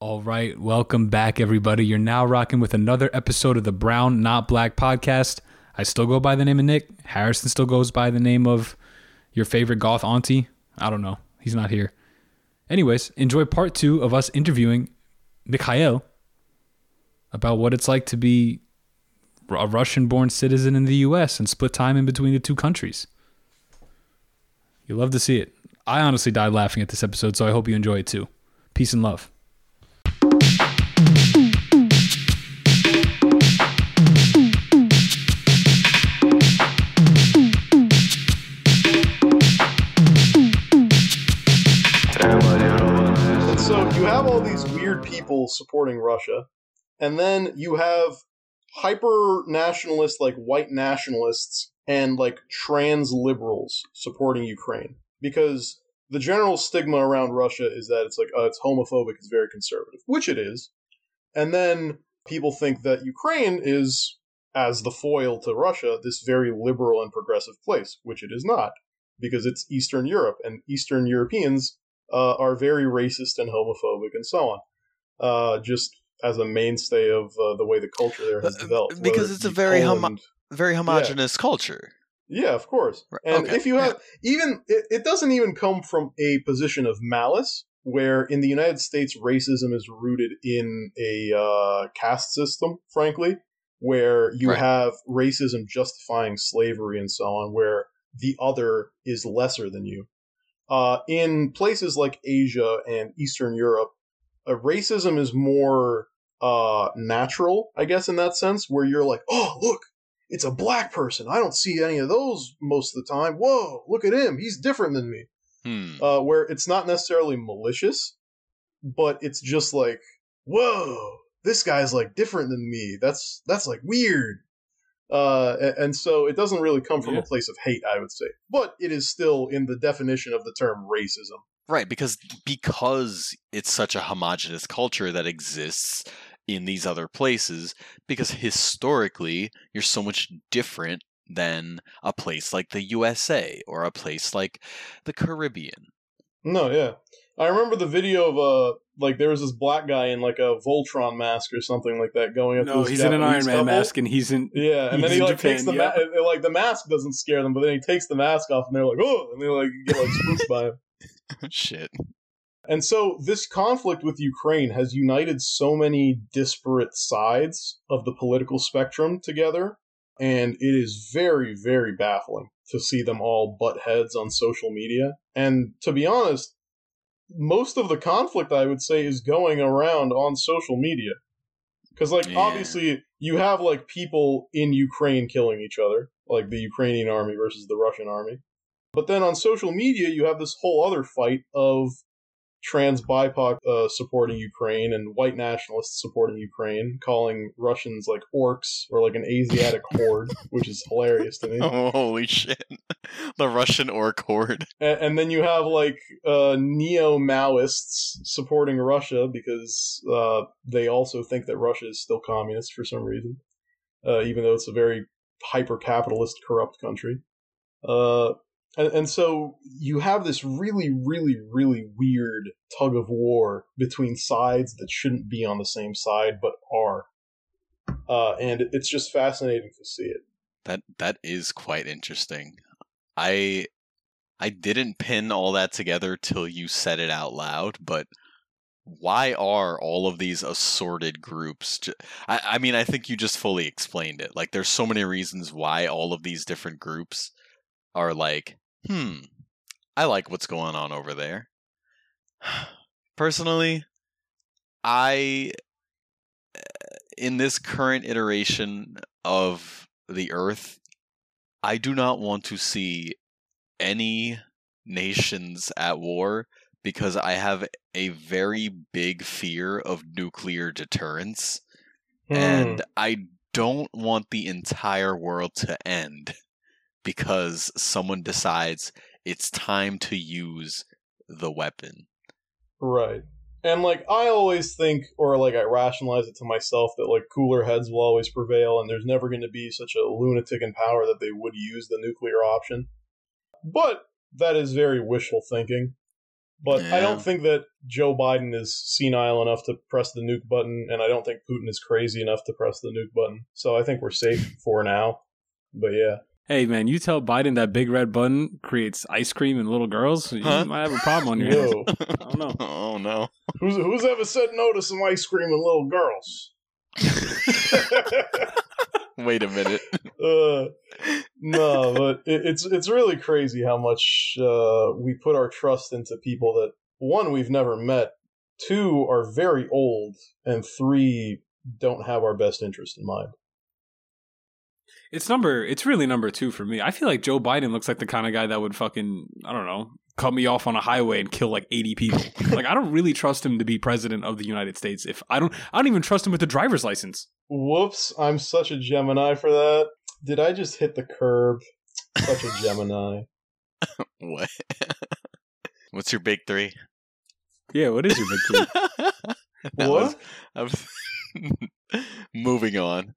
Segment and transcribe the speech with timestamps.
[0.00, 1.84] All right, welcome back, everybody.
[1.84, 5.40] You're now rocking with another episode of the Brown Not Black podcast.
[5.76, 6.88] I still go by the name of Nick.
[7.04, 8.76] Harrison still goes by the name of
[9.32, 10.46] your favorite goth auntie.
[10.78, 11.18] I don't know.
[11.40, 11.92] He's not here.
[12.70, 14.90] Anyways, enjoy part two of us interviewing
[15.44, 16.04] Mikhail
[17.32, 18.60] about what it's like to be
[19.50, 23.08] a Russian born citizen in the US and split time in between the two countries.
[24.86, 25.52] You love to see it.
[25.88, 28.28] I honestly died laughing at this episode, so I hope you enjoy it too.
[28.74, 29.32] Peace and love.
[45.48, 46.46] Supporting Russia,
[47.00, 48.16] and then you have
[48.74, 55.80] hyper nationalists like white nationalists and like trans liberals supporting Ukraine because
[56.10, 60.00] the general stigma around Russia is that it's like uh, it's homophobic, it's very conservative,
[60.06, 60.70] which it is.
[61.34, 64.18] And then people think that Ukraine is
[64.54, 68.72] as the foil to Russia this very liberal and progressive place, which it is not
[69.20, 71.78] because it's Eastern Europe and Eastern Europeans
[72.12, 74.58] uh, are very racist and homophobic and so on.
[75.20, 75.90] Uh, just
[76.22, 79.02] as a mainstay of uh, the way the culture there has Uh, developed.
[79.02, 80.16] because it's a very homo-
[80.52, 81.92] Very homogenous culture.
[82.28, 83.04] yeah, of course.
[83.24, 86.98] And okay, if you have even it, it doesn't even come from a position of
[87.00, 93.36] malice where in the United States racism is rooted in a uh, caste system, frankly,
[93.78, 94.58] where you Right.
[94.58, 100.06] have racism justifying slavery and so on, where the other is lesser than you.
[100.68, 103.90] Uh, in places like Asia and Eastern Europe,
[104.48, 106.06] uh, racism is more
[106.40, 109.80] uh, natural, I guess, in that sense, where you're like, oh, look,
[110.30, 111.26] it's a black person.
[111.28, 113.34] I don't see any of those most of the time.
[113.34, 114.38] Whoa, look at him.
[114.38, 115.24] He's different than me.
[115.64, 116.02] Hmm.
[116.02, 118.16] Uh, where it's not necessarily malicious,
[118.82, 120.00] but it's just like,
[120.44, 122.96] whoa, this guy's like different than me.
[123.00, 124.38] That's that's like weird.
[125.10, 127.20] Uh, and so it doesn't really come from Yeah.
[127.20, 130.44] a place of hate, I would say, but it is still in the definition of
[130.44, 131.40] the term racism.
[131.68, 136.04] Right, because because it's such a homogenous culture that exists
[136.46, 137.74] in these other places,
[138.06, 144.34] because historically you're so much different than a place like the USA or a place
[144.34, 144.62] like
[145.04, 145.88] the Caribbean.
[146.42, 146.92] No, yeah.
[147.38, 150.56] I remember the video of uh like there was this black guy in like a
[150.66, 152.66] Voltron mask or something like that going up.
[152.66, 153.64] to No, this he's in an Iron Man couple.
[153.66, 154.50] mask and he's in.
[154.54, 157.42] Yeah, and then he in like takes the Japan, ma- like the mask doesn't scare
[157.42, 159.68] them, but then he takes the mask off and they're like, oh, and they like
[159.86, 160.78] get like spooked by him.
[161.50, 161.90] Shit.
[162.68, 168.58] And so this conflict with Ukraine has united so many disparate sides of the political
[168.58, 169.78] spectrum together,
[170.20, 175.12] and it is very, very baffling to see them all butt heads on social media.
[175.34, 176.54] And to be honest,
[177.30, 181.12] most of the conflict I would say is going around on social media.
[181.90, 182.38] Because like Yeah.
[182.38, 187.66] obviously you have like people in Ukraine killing each other, like the Ukrainian army versus
[187.66, 188.38] the Russian army.
[188.92, 191.90] But then on social media you have this whole other fight of
[192.62, 199.02] trans BIPOC uh, supporting Ukraine and white nationalists supporting Ukraine, calling Russians like orcs or
[199.02, 201.58] like an Asiatic horde, which is hilarious to me.
[201.60, 202.62] Oh, holy shit.
[203.38, 204.64] the Russian orc horde.
[204.80, 211.22] A- and then you have like uh, neo Maoists supporting Russia because uh, they also
[211.22, 213.36] think that Russia is still communist for some reason,
[214.06, 215.06] uh, even though it's a very
[215.44, 217.18] hyper capitalist, corrupt country.
[218.76, 224.74] And, and so you have this really, really, really weird tug of war between sides
[224.76, 227.06] that shouldn't be on the same side but are.
[228.08, 230.22] Uh, and it's just fascinating to see it.
[230.64, 232.56] That that is quite interesting.
[233.16, 233.66] I
[234.40, 238.06] I didn't pin all that together till you said it out loud, but
[238.84, 241.78] why are all of these assorted groups?
[241.78, 241.92] Ju-
[242.26, 244.34] I, I mean, I think you just fully explained it.
[244.34, 247.32] Like, there's so many reasons why all of these different groups
[247.98, 249.16] are like, hmm,
[249.96, 251.48] I like what's going on over there.
[253.16, 253.84] Personally,
[254.84, 255.50] I,
[257.16, 260.78] in this current iteration of the Earth,
[261.64, 263.14] I do not want to see
[263.80, 264.38] any
[264.86, 266.46] nations at war
[266.84, 271.60] because I have a very big fear of nuclear deterrence.
[272.30, 276.34] And I don't want the entire world to end
[277.08, 278.92] because someone decides
[279.24, 280.84] it's time to use
[281.26, 282.06] the weapon.
[282.82, 283.22] Right.
[283.64, 287.64] And like I always think or like I rationalize it to myself that like cooler
[287.64, 291.06] heads will always prevail and there's never going to be such a lunatic in power
[291.06, 292.88] that they would use the nuclear option.
[293.64, 294.02] But
[294.36, 295.94] that is very wishful thinking.
[296.62, 300.88] But I don't think that Joe Biden is senile enough to press the nuke button,
[300.90, 303.46] and I don't think Putin is crazy enough to press the nuke button.
[303.54, 305.20] So I think we're safe for now.
[305.72, 306.16] But yeah,
[306.48, 310.32] Hey man, you tell Biden that big red button creates ice cream and little girls,
[310.32, 310.64] you Huh?
[310.64, 311.72] might have a problem on your hands.
[311.72, 311.84] yo,
[312.20, 312.54] I don't know.
[312.60, 313.28] Oh no.
[313.60, 316.52] who's who's ever said no to some ice cream and little girls?
[319.18, 319.82] Wait a minute.
[320.24, 320.66] uh,
[321.40, 326.16] no, but it, it's it's really crazy how much uh, we put our trust into
[326.22, 328.12] people that one we've never met,
[328.66, 330.14] two are very old,
[330.46, 331.42] and three
[331.78, 333.28] don't have our best interest in mind.
[335.12, 335.64] It's number.
[335.64, 336.80] It's really number two for me.
[336.80, 339.52] I feel like Joe Biden looks like the kind of guy that would fucking I
[339.52, 342.20] don't know cut me off on a highway and kill like eighty people.
[342.50, 345.06] like I don't really trust him to be president of the United States.
[345.06, 347.28] If I don't, I don't even trust him with the driver's license.
[347.48, 349.86] Whoops, I'm such a Gemini for that.
[350.24, 351.60] Did I just hit the curb?
[352.18, 353.22] Such a Gemini.
[354.20, 354.48] What?
[355.92, 356.72] What's your big three?
[357.72, 359.06] Yeah, what is your big three?
[359.76, 359.88] What?
[359.88, 360.16] was-
[360.56, 360.86] I was
[362.34, 363.14] moving on.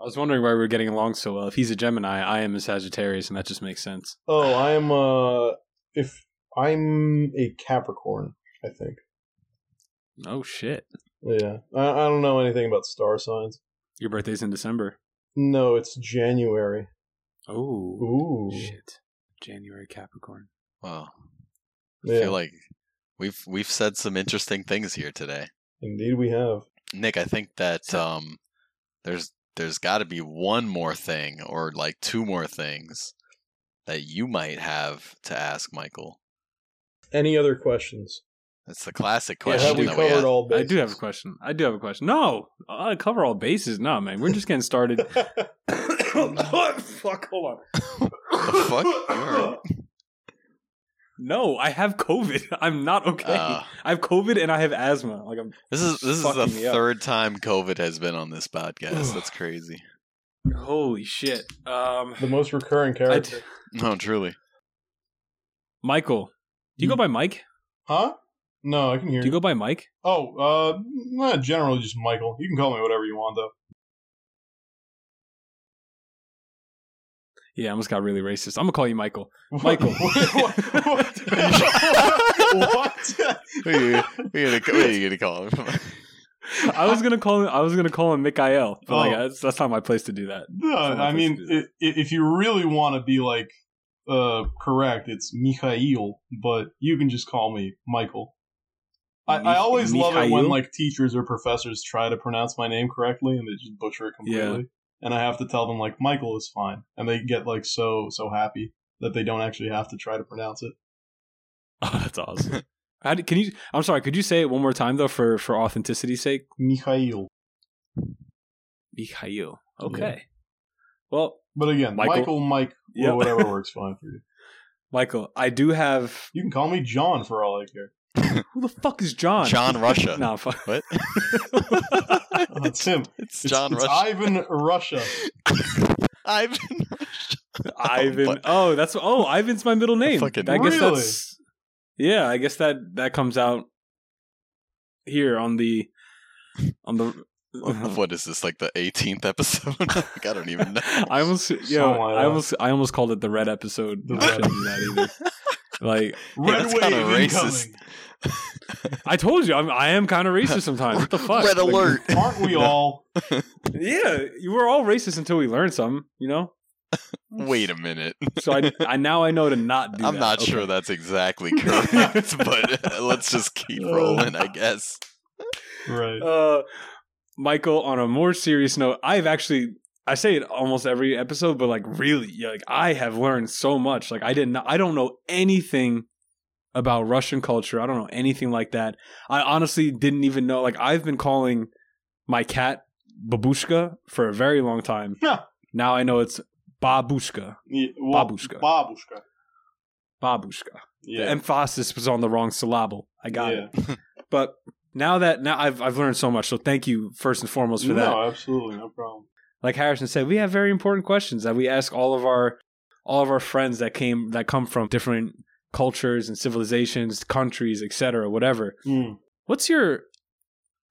[0.00, 1.48] I was wondering why we were getting along so well.
[1.48, 4.16] If he's a Gemini, I am a Sagittarius, and that just makes sense.
[4.28, 5.54] Oh, I am uh
[5.94, 6.24] if
[6.56, 8.34] I'm a Capricorn,
[8.64, 8.98] I think.
[10.26, 10.86] Oh shit!
[11.22, 11.58] Yeah.
[11.74, 13.60] I, I don't know anything about star signs.
[13.98, 14.98] Your birthday's in December.
[15.34, 16.88] No, it's January.
[17.48, 18.58] Oh Ooh.
[18.58, 19.00] shit!
[19.42, 20.48] January Capricorn.
[20.82, 21.08] Wow.
[22.08, 22.52] I Yeah, feel like
[23.18, 25.48] we've we've said some interesting things here today.
[25.82, 26.62] indeed we have.
[26.92, 28.38] Nick, I think that um
[29.04, 33.12] there's there's got to be one more thing or like two more things
[33.86, 36.20] that you might have to ask Michael.
[37.12, 38.22] Any other questions?
[38.66, 40.26] That's the classic Yeah, question have we that we covered ask.
[40.26, 41.36] all I do have a question.
[41.42, 42.06] I do have a question.
[42.06, 43.78] No, I cover all bases.
[43.80, 45.06] No, man, we're just getting started.
[45.68, 48.10] Fuck, hold on.
[48.30, 49.62] The fuck?
[51.18, 51.38] You alright?
[51.38, 52.56] No, I have COVID.
[52.60, 53.34] I'm not okay.
[53.34, 55.24] Uh, I have COVID and I have asthma.
[55.24, 55.52] Like I'm.
[55.70, 56.74] this is this is the Fucking me up.
[56.74, 59.14] third time COVID has been on this podcast.
[59.14, 59.82] That's crazy.
[60.56, 61.44] Holy shit.
[61.66, 63.40] Um, the most recurring I, character.
[63.72, 64.34] No, truly.
[65.82, 66.30] Michael,
[66.78, 67.44] do you go by Mike?
[67.84, 68.14] Huh?
[68.64, 69.86] No, I can hear Do you go by Mike?
[70.04, 72.36] Oh, uh, nah, generally just Michael.
[72.40, 73.50] You can call me whatever you want, though.
[77.58, 78.56] Yeah, I almost got really racist.
[78.56, 79.30] I'm gonna call you Michael.
[79.50, 79.90] Michael.
[79.98, 80.16] what?
[80.86, 81.18] what?
[82.52, 83.14] what?
[83.64, 83.96] Who are you,
[84.32, 85.80] who are you gonna, who are you gonna call him?
[86.74, 87.48] I was gonna call him.
[87.48, 89.22] I was gonna call him Mikael, but like Oh.
[89.28, 90.44] that's, that's not my place to do that.
[90.50, 93.50] No, I mean, do i- i- if you really want to be like
[94.08, 98.34] uh correct, it's Mikhail, but you can just call me Michael.
[99.26, 102.66] I, I Mi- always love it when like teachers or professors try to pronounce my
[102.68, 104.68] name correctly and they just butcher it completely.
[105.00, 108.08] And I have to tell them like Michael is fine, and they get like so
[108.10, 110.72] so happy that they don't actually have to try to pronounce it.
[111.80, 112.62] Oh, that's awesome.
[113.02, 113.52] How do, can you?
[113.72, 114.00] I'm sorry.
[114.00, 116.46] Could you say it one more time though, for for authenticity's sake?
[116.58, 117.28] Mikhail.
[118.96, 119.60] Mikhail.
[119.80, 120.22] Okay.
[121.10, 122.16] Well, But again, Michael?
[122.16, 123.12] Michael, Mike, Yeah.
[123.12, 124.20] whatever works fine for you.
[124.92, 126.30] Michael, I do have.
[126.32, 128.42] You can call me John for all I care.
[128.54, 129.46] Who the fuck is John?
[129.46, 130.16] John Russia.
[130.18, 130.58] no, fuck.
[130.66, 130.82] What?
[132.50, 133.04] Oh, it's him.
[133.18, 133.92] It's It's, John it's Russia.
[133.92, 135.02] Ivan Russia.
[136.24, 136.58] Ivan
[136.90, 137.36] Russia.
[137.66, 138.26] Oh, Ivan.
[138.26, 140.20] but- Oh, that's oh, Ivan's my middle name.
[140.20, 140.94] fucking- I guess Really?
[140.94, 141.40] that's
[141.96, 142.28] yeah.
[142.28, 143.64] I guess that that comes out
[145.04, 145.88] here on the
[146.84, 147.14] on the.
[147.52, 148.06] what uh-huh.
[148.10, 149.74] is this like the 18th episode?
[149.80, 150.80] like, I don't even know.
[151.10, 154.06] I almost, Something I almost, I almost called it the red episode.
[154.06, 155.30] The I shouldn't do that either.
[155.80, 157.74] Like, Red that's wave kinda incoming.
[158.24, 159.00] Racist.
[159.06, 160.98] I told you, I'm, I am kind of racist sometimes.
[161.00, 161.44] What the fuck?
[161.44, 162.00] Red Like, alert.
[162.16, 163.04] Aren't we all?
[163.72, 166.06] Yeah, you were all racist until we learned some.
[166.18, 166.52] You know.
[167.30, 168.16] Wait a minute.
[168.38, 170.06] So I, I now I know to not do.
[170.06, 170.20] I'm that.
[170.20, 170.50] not Okay.
[170.50, 174.98] sure that's exactly correct, but uh, let's just keep rolling, I guess.
[175.86, 176.20] Right.
[176.22, 176.62] Uh,
[177.36, 179.74] Michael, on a more serious note, I've actually
[180.06, 184.10] I say it almost every episode, but like really, like I have learned so much.
[184.10, 186.04] Like I didn't, I don't know anything
[186.78, 187.80] about Russian culture.
[187.80, 188.96] I don't know anything like that.
[189.28, 190.62] I honestly didn't even know.
[190.62, 191.66] Like I've been calling
[192.26, 192.84] my cat
[193.28, 195.16] Babushka for a very long time.
[195.22, 195.40] Huh.
[195.72, 196.40] now I know it's
[196.80, 197.56] Babushka.
[197.66, 198.60] Yeah, well, Babushka.
[198.60, 199.20] Babushka.
[200.22, 200.78] Babushka.
[201.02, 201.24] The Yeah.
[201.26, 203.08] emphasis was on the wrong syllable.
[203.24, 203.66] I got yeah.
[203.72, 203.98] it.
[204.30, 204.56] But
[204.92, 206.48] now that now I've I've learned so much.
[206.48, 208.10] So thank you first and foremost for no, that.
[208.10, 209.24] No, absolutely, no problem.
[209.62, 212.58] Like Harrison said, we have very important questions that we ask all of our
[213.06, 215.32] all of our friends that came that come from different
[215.72, 218.74] cultures and civilizations, countries, etc., whatever.
[218.86, 219.18] Mm.
[219.46, 220.02] What's your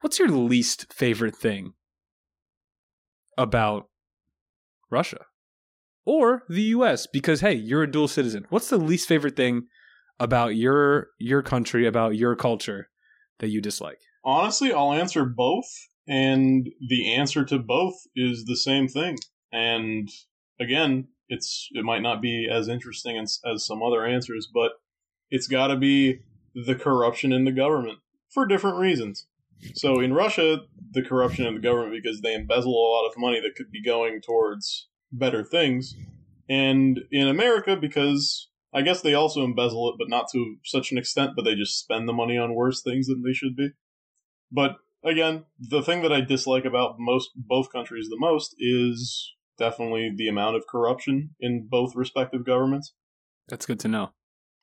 [0.01, 1.74] what's your least favorite thing
[3.38, 3.88] about
[4.89, 5.25] Russia
[6.05, 8.46] or the US because hey, you're a dual citizen.
[8.50, 9.67] What's the least favorite thing
[10.19, 12.89] about your your country, about your culture
[13.39, 14.00] that you dislike?
[14.24, 15.69] Honestly, I'll answer both,
[16.07, 19.17] and the answer to both is the same thing.
[19.51, 20.10] And
[20.60, 24.74] again, it's it might not be as interesting as, as some other answers, but
[25.29, 26.19] it's got to be
[26.53, 29.27] the corruption in the government for different reasons.
[29.74, 33.39] So in Russia, the corruption in the government because they embezzle a lot of money
[33.41, 35.96] that could be going towards better things,
[36.50, 40.98] and in America because I guess they also embezzle it, but not to such an
[40.98, 41.31] extent.
[41.36, 43.69] But they just spend the money on worse things than they should be.
[44.51, 50.12] But again, the thing that I dislike about most both countries the most is definitely
[50.16, 52.94] the amount of corruption in both respective governments.
[53.48, 54.12] That's good to know.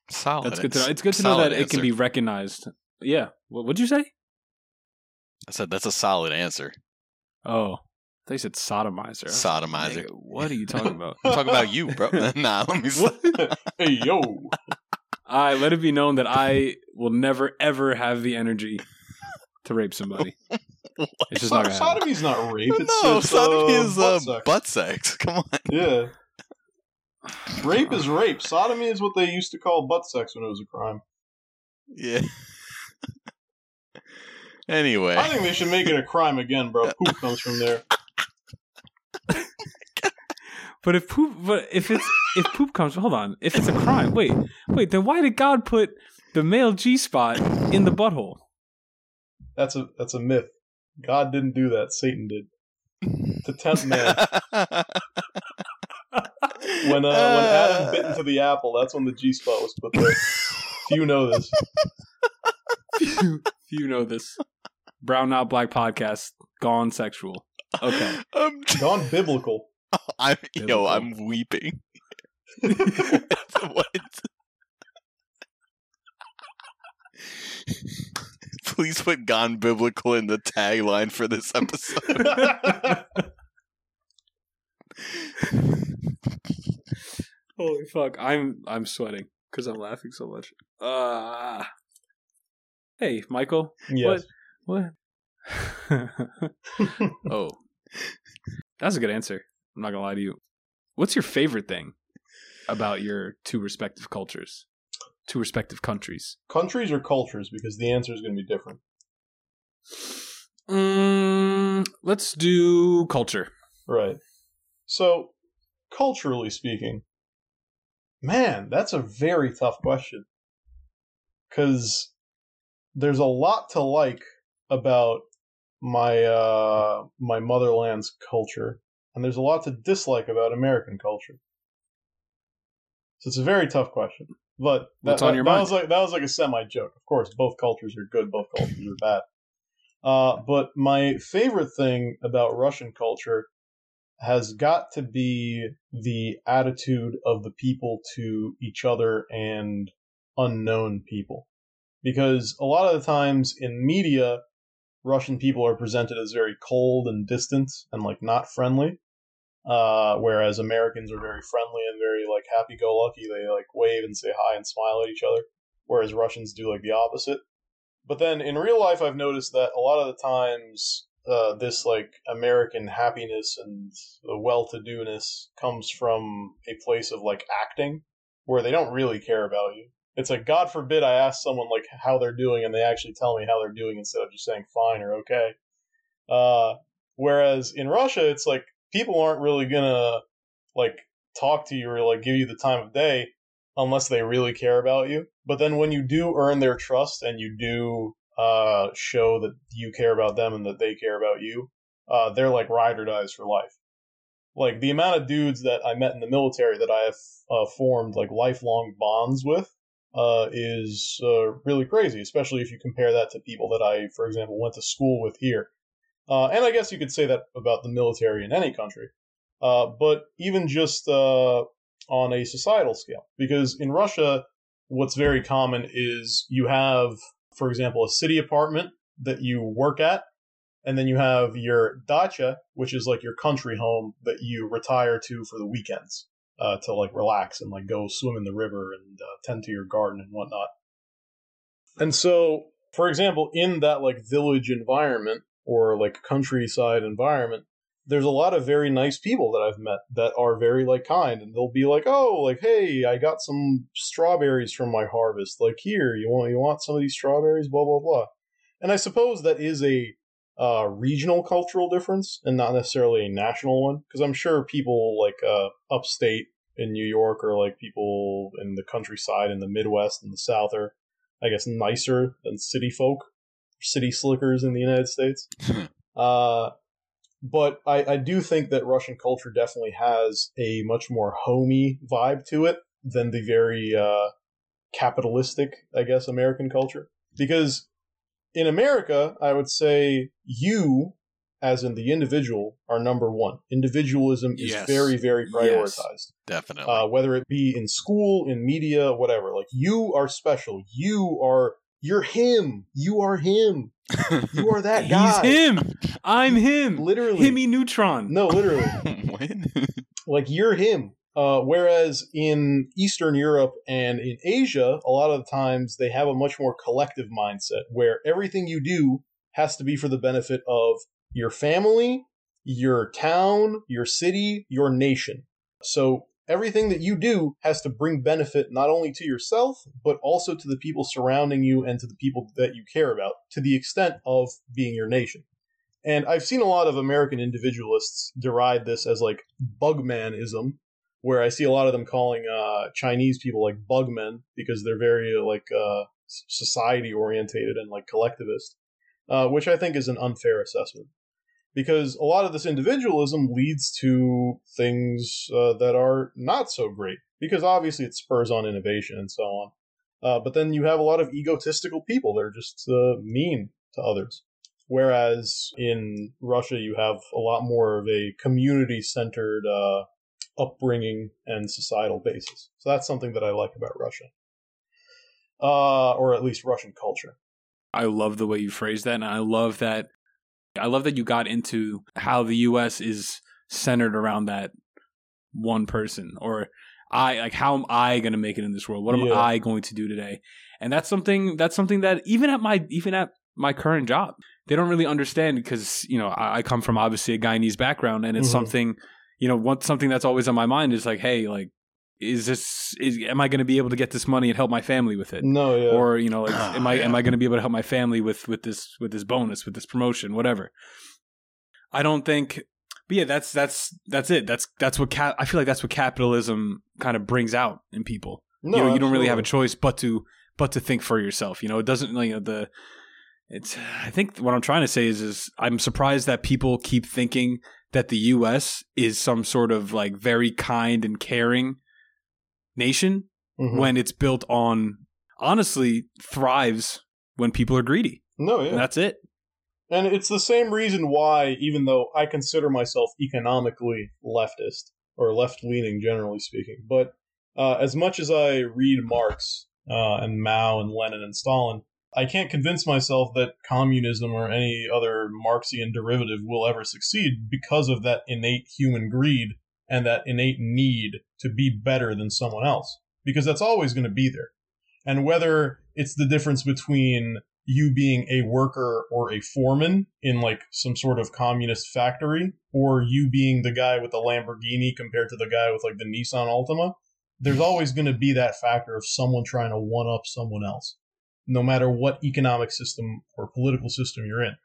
[0.09, 0.51] Solid.
[0.51, 0.87] That's good to know.
[0.87, 2.67] It's good to know Solid that it can be recognized.
[3.01, 3.29] Yeah.
[3.49, 4.05] What would you say?
[5.47, 6.73] I said that's a solid answer.
[7.45, 7.77] Oh,
[8.27, 8.97] they said sodomizer.
[8.97, 10.09] I was like, Sodomizer.
[10.11, 11.17] What are you talking about?
[11.23, 12.09] I'm talking about you, bro.
[12.35, 12.89] nah, let me.
[13.77, 14.49] hey yo, All
[15.27, 18.79] right, let it be known that I will never ever have the energy
[19.65, 20.35] to rape somebody.
[21.31, 22.73] It's just So- not gonna sodomy's not rape.
[22.77, 24.41] It's, no, it's, sodomy uh, is butt uh, sex.
[24.45, 25.17] butt sex.
[25.17, 25.59] Come on.
[25.71, 26.07] Yeah.
[27.63, 28.41] Rape is rape.
[28.41, 31.01] Sodomy is what they used to call butt sex when it was a crime.
[31.87, 32.21] Yeah.
[34.69, 36.91] anyway, I think they should make it a crime again, bro.
[37.03, 37.83] Poop comes from there.
[40.85, 43.37] But if poop, but if it's if poop comes, hold on.
[43.41, 44.31] If it's a crime, wait,
[44.67, 44.91] wait.
[44.91, 45.89] Then why did God put
[46.35, 47.39] the male G spot
[47.73, 48.37] in the butthole?
[49.57, 50.45] That's a that's a myth.
[51.01, 51.91] God didn't do that.
[51.91, 52.47] Satan did.
[53.45, 54.15] To tempt man.
[56.87, 59.93] When uh, when Adam bit into the apple, that's when the G spot was put
[59.93, 60.13] there.
[60.89, 61.51] Few know this.
[62.97, 64.37] Few, few know this.
[65.01, 67.45] Brown Not Black podcast gone sexual.
[67.81, 68.17] Okay.
[68.33, 69.67] I'm, Gone biblical.
[70.19, 71.81] I'm yo, I'm weeping.
[72.61, 73.87] what?
[78.75, 82.03] Please put "gone biblical" in the tagline for this episode.
[87.57, 88.17] Holy fuck!
[88.19, 90.51] I'm I'm sweating because I'm laughing so much.
[90.81, 91.63] Uh,
[92.99, 93.73] hey, Michael.
[93.89, 94.25] yes.
[94.65, 94.91] What?
[97.31, 97.49] oh,
[98.79, 99.41] that's a good answer.
[99.77, 100.41] I'm not gonna lie to you.
[100.95, 101.93] What's your favorite thing
[102.67, 104.65] about your two respective cultures,
[105.27, 106.37] two respective countries?
[106.49, 107.49] Countries or cultures?
[107.51, 108.79] Because the answer is going to be different.
[110.69, 113.49] Mm, let's do culture.
[113.87, 114.17] Right.
[114.85, 115.31] So,
[115.95, 117.03] culturally speaking,
[118.21, 120.25] man, that's a very tough question.
[121.49, 122.11] Because
[122.95, 124.23] there's a lot to like
[124.69, 125.21] about
[125.81, 128.79] my uh, my motherland's culture,
[129.13, 131.39] and there's a lot to dislike about American culture.
[133.25, 134.27] So it's a very tough question.
[134.59, 135.61] But that, on that- your that mind?
[135.61, 136.93] was like that was like a semi joke.
[136.95, 139.21] Of course, both cultures are good, both cultures are bad.
[140.03, 143.47] Uh, but my favorite thing about Russian culture
[144.19, 149.89] has got to be the attitude of the people to each other and
[150.37, 151.47] unknown people.
[152.03, 154.41] Because a lot of the times in media,
[155.03, 158.99] Russian people are presented as very cold and distant and like not friendly.
[159.67, 163.23] Uh, whereas Americans are very friendly and very like happy go lucky.
[163.27, 165.43] They like wave and say hi and smile at each other.
[165.85, 167.39] Whereas Russians do like the opposite.
[168.07, 171.85] But then in real life, I've noticed that a lot of the times uh, this
[171.85, 173.91] like American happiness and
[174.23, 178.03] the well-to-do-ness comes from a place of like acting,
[178.45, 179.87] where they don't really care about you.
[180.15, 183.37] It's like God forbid I ask someone like how they're doing, and they actually tell
[183.37, 185.51] me how they're doing instead of just saying fine or okay.
[186.29, 186.75] Uh,
[187.15, 188.65] whereas in Russia, it's like
[188.95, 190.21] people aren't really gonna
[190.73, 190.97] like
[191.37, 193.27] talk to you or like give you the time of day
[193.75, 195.25] unless they really care about you.
[195.45, 199.91] But then when you do earn their trust and you do uh, show that you
[199.91, 201.69] care about them and that they care about you,
[202.09, 203.75] uh, they're like ride or dies for life.
[204.55, 207.15] Like the amount of dudes that I met in the military that I have
[207.49, 209.69] uh, formed like lifelong bonds with
[210.13, 214.25] uh, is uh, really crazy, especially if you compare that to people that I, for
[214.25, 215.71] example, went to school with here.
[216.29, 219.09] Uh, and I guess you could say that about the military in any country.
[219.61, 221.63] Uh, but even just uh,
[222.09, 224.43] on a societal scale, because in Russia,
[224.87, 227.13] what's very common is you have,
[227.55, 228.91] for example, a city apartment
[229.21, 230.23] that you work at,
[230.83, 235.19] and then you have your dacha, which is like your country home that you retire
[235.27, 236.27] to for the weekends
[236.59, 239.71] uh, to like relax and like go swim in the river and uh, tend to
[239.71, 240.67] your garden and whatnot.
[241.97, 247.65] And so, for example, in that like village environment or like countryside environment,
[248.07, 251.41] there's a lot of very nice people that I've met that are very like kind,
[251.41, 255.59] and they'll be like, "Oh, like hey, I got some strawberries from my harvest.
[255.59, 257.67] Like here, you want you want some of these strawberries?
[257.67, 258.25] Blah blah blah."
[258.81, 260.13] And I suppose that is a
[260.59, 265.35] uh, regional cultural difference and not necessarily a national one, because I'm sure people like
[265.45, 270.31] uh, upstate in New York or like people in the countryside in the Midwest and
[270.31, 270.93] the South are,
[271.43, 273.25] I guess, nicer than city folk,
[273.85, 275.47] city slickers in the United States.
[276.15, 276.71] uh,
[277.43, 282.45] but I, I do think that Russian culture definitely has a much more homey vibe
[282.47, 284.29] to it than the very uh,
[284.97, 287.09] capitalistic, I guess, American culture.
[287.37, 287.87] Because
[288.53, 291.13] in America, I would say you,
[291.61, 293.59] as in the individual, are number one.
[293.71, 294.87] Individualism is Yes.
[294.87, 295.53] very, very Yes.
[295.53, 296.31] prioritized.
[296.47, 296.91] Definitely.
[296.93, 299.53] Uh, whether it be in school, in media, whatever.
[299.53, 300.83] Like you are special.
[300.93, 301.75] You are.
[302.01, 302.85] You're him.
[302.93, 303.91] You are him.
[304.53, 305.41] You are that guy.
[305.41, 305.93] He's him.
[306.23, 306.97] I'm him.
[306.97, 307.39] Literally.
[307.39, 308.31] Himmy Neutron.
[308.31, 308.85] No, literally.
[309.25, 309.51] What?
[310.27, 311.11] like you're him.
[311.35, 316.29] Uh, whereas in Eastern Europe and in Asia, a lot of the times they have
[316.29, 319.21] a much more collective mindset where everything you do
[319.51, 320.95] has to be for the benefit of
[321.33, 322.23] your family,
[322.63, 325.43] your town, your city, your nation.
[325.81, 330.55] So everything that you do has to bring benefit not only to yourself, but also
[330.55, 333.75] to the people surrounding you and to the people that you care about, to the
[333.75, 335.43] extent of being your nation.
[336.03, 339.41] And I've seen a lot of American individualists deride this as like
[339.81, 340.77] bugmanism,
[341.21, 344.99] where I see a lot of them calling uh, Chinese people like bugmen because they're
[344.99, 348.77] very like uh, society orientated and like collectivist,
[349.29, 351.07] uh, which I think is an unfair assessment.
[351.75, 357.19] Because a lot of this individualism leads to things uh, that are not so great.
[357.39, 359.71] Because obviously it spurs on innovation and so on.
[360.23, 363.69] Uh, but then you have a lot of egotistical people that are just uh, mean
[363.93, 364.43] to others.
[364.87, 370.03] Whereas in Russia, you have a lot more of a community centered uh,
[370.57, 372.69] upbringing and societal basis.
[372.77, 374.25] So that's something that I like about Russia.
[375.61, 377.37] Uh, or at least Russian culture.
[377.93, 380.09] I love the way you phrase that, and I love that.
[380.77, 383.01] I love that you got into how the U.S.
[383.01, 384.71] is centered around that
[385.53, 386.67] one person, or
[387.11, 389.05] I like how am I going to make it in this world?
[389.05, 389.39] What am Yeah.
[389.39, 390.41] I going to do today?
[390.81, 394.35] And that's something that's something that even at my even at my current job,
[394.67, 398.25] they don't really understand because you know I, I come from obviously a Guyanese background,
[398.25, 398.51] and it's Mhm.
[398.51, 398.95] something
[399.39, 401.69] you know one something that's always on my mind is like, hey, like
[402.19, 404.71] is this is am I going to be able to get this money and help
[404.71, 405.43] my family with it?
[405.43, 405.89] No, yeah.
[405.89, 407.71] or you know like Ah, am i am i going to be able to help
[407.71, 410.71] my family with with this with this bonus with this promotion whatever?
[411.91, 412.61] I don't think
[413.07, 414.47] but yeah that's that's that's it.
[414.47, 418.03] That's that's what cap i feel like that's what capitalism kind of brings out in
[418.03, 418.43] people.
[418.63, 420.25] No, you know you don't really have a choice but to
[420.57, 421.79] but to think for yourself you know?
[421.79, 422.69] It doesn't you know the
[423.47, 427.05] it's i think what i'm trying to say is is i'm surprised that people keep
[427.05, 427.59] thinking
[427.91, 431.75] that the us is some sort of like very kind and caring
[432.75, 433.25] nation
[433.59, 433.77] Mhm.
[433.79, 434.97] when it's built on
[435.39, 437.01] honestly thrives
[437.35, 438.23] when people are greedy.
[438.37, 438.69] No, yeah.
[438.71, 439.17] And that's it.
[439.89, 445.63] And it's the same reason why, even though I consider myself economically leftist, or left
[445.63, 447.13] leaning generally speaking, but
[447.55, 451.83] uh, as much as I read Marx uh, and Mao and Lenin and Stalin,
[452.13, 457.87] I can't convince myself that communism or any other Marxian derivative will ever succeed because
[457.87, 459.49] of that innate human greed
[459.89, 462.99] and that innate need to be better than someone else.
[463.23, 464.49] Because that's always going to be there.
[465.05, 470.61] And whether it's the difference between you being a worker or a foreman in like
[470.71, 475.35] some sort of communist factory, or you being the guy with the Lamborghini compared to
[475.35, 476.93] the guy with like the Nissan Altima,
[477.39, 480.97] there's always going to be that factor of someone trying to one up someone else,
[481.47, 484.55] no matter what economic system or political system you're in.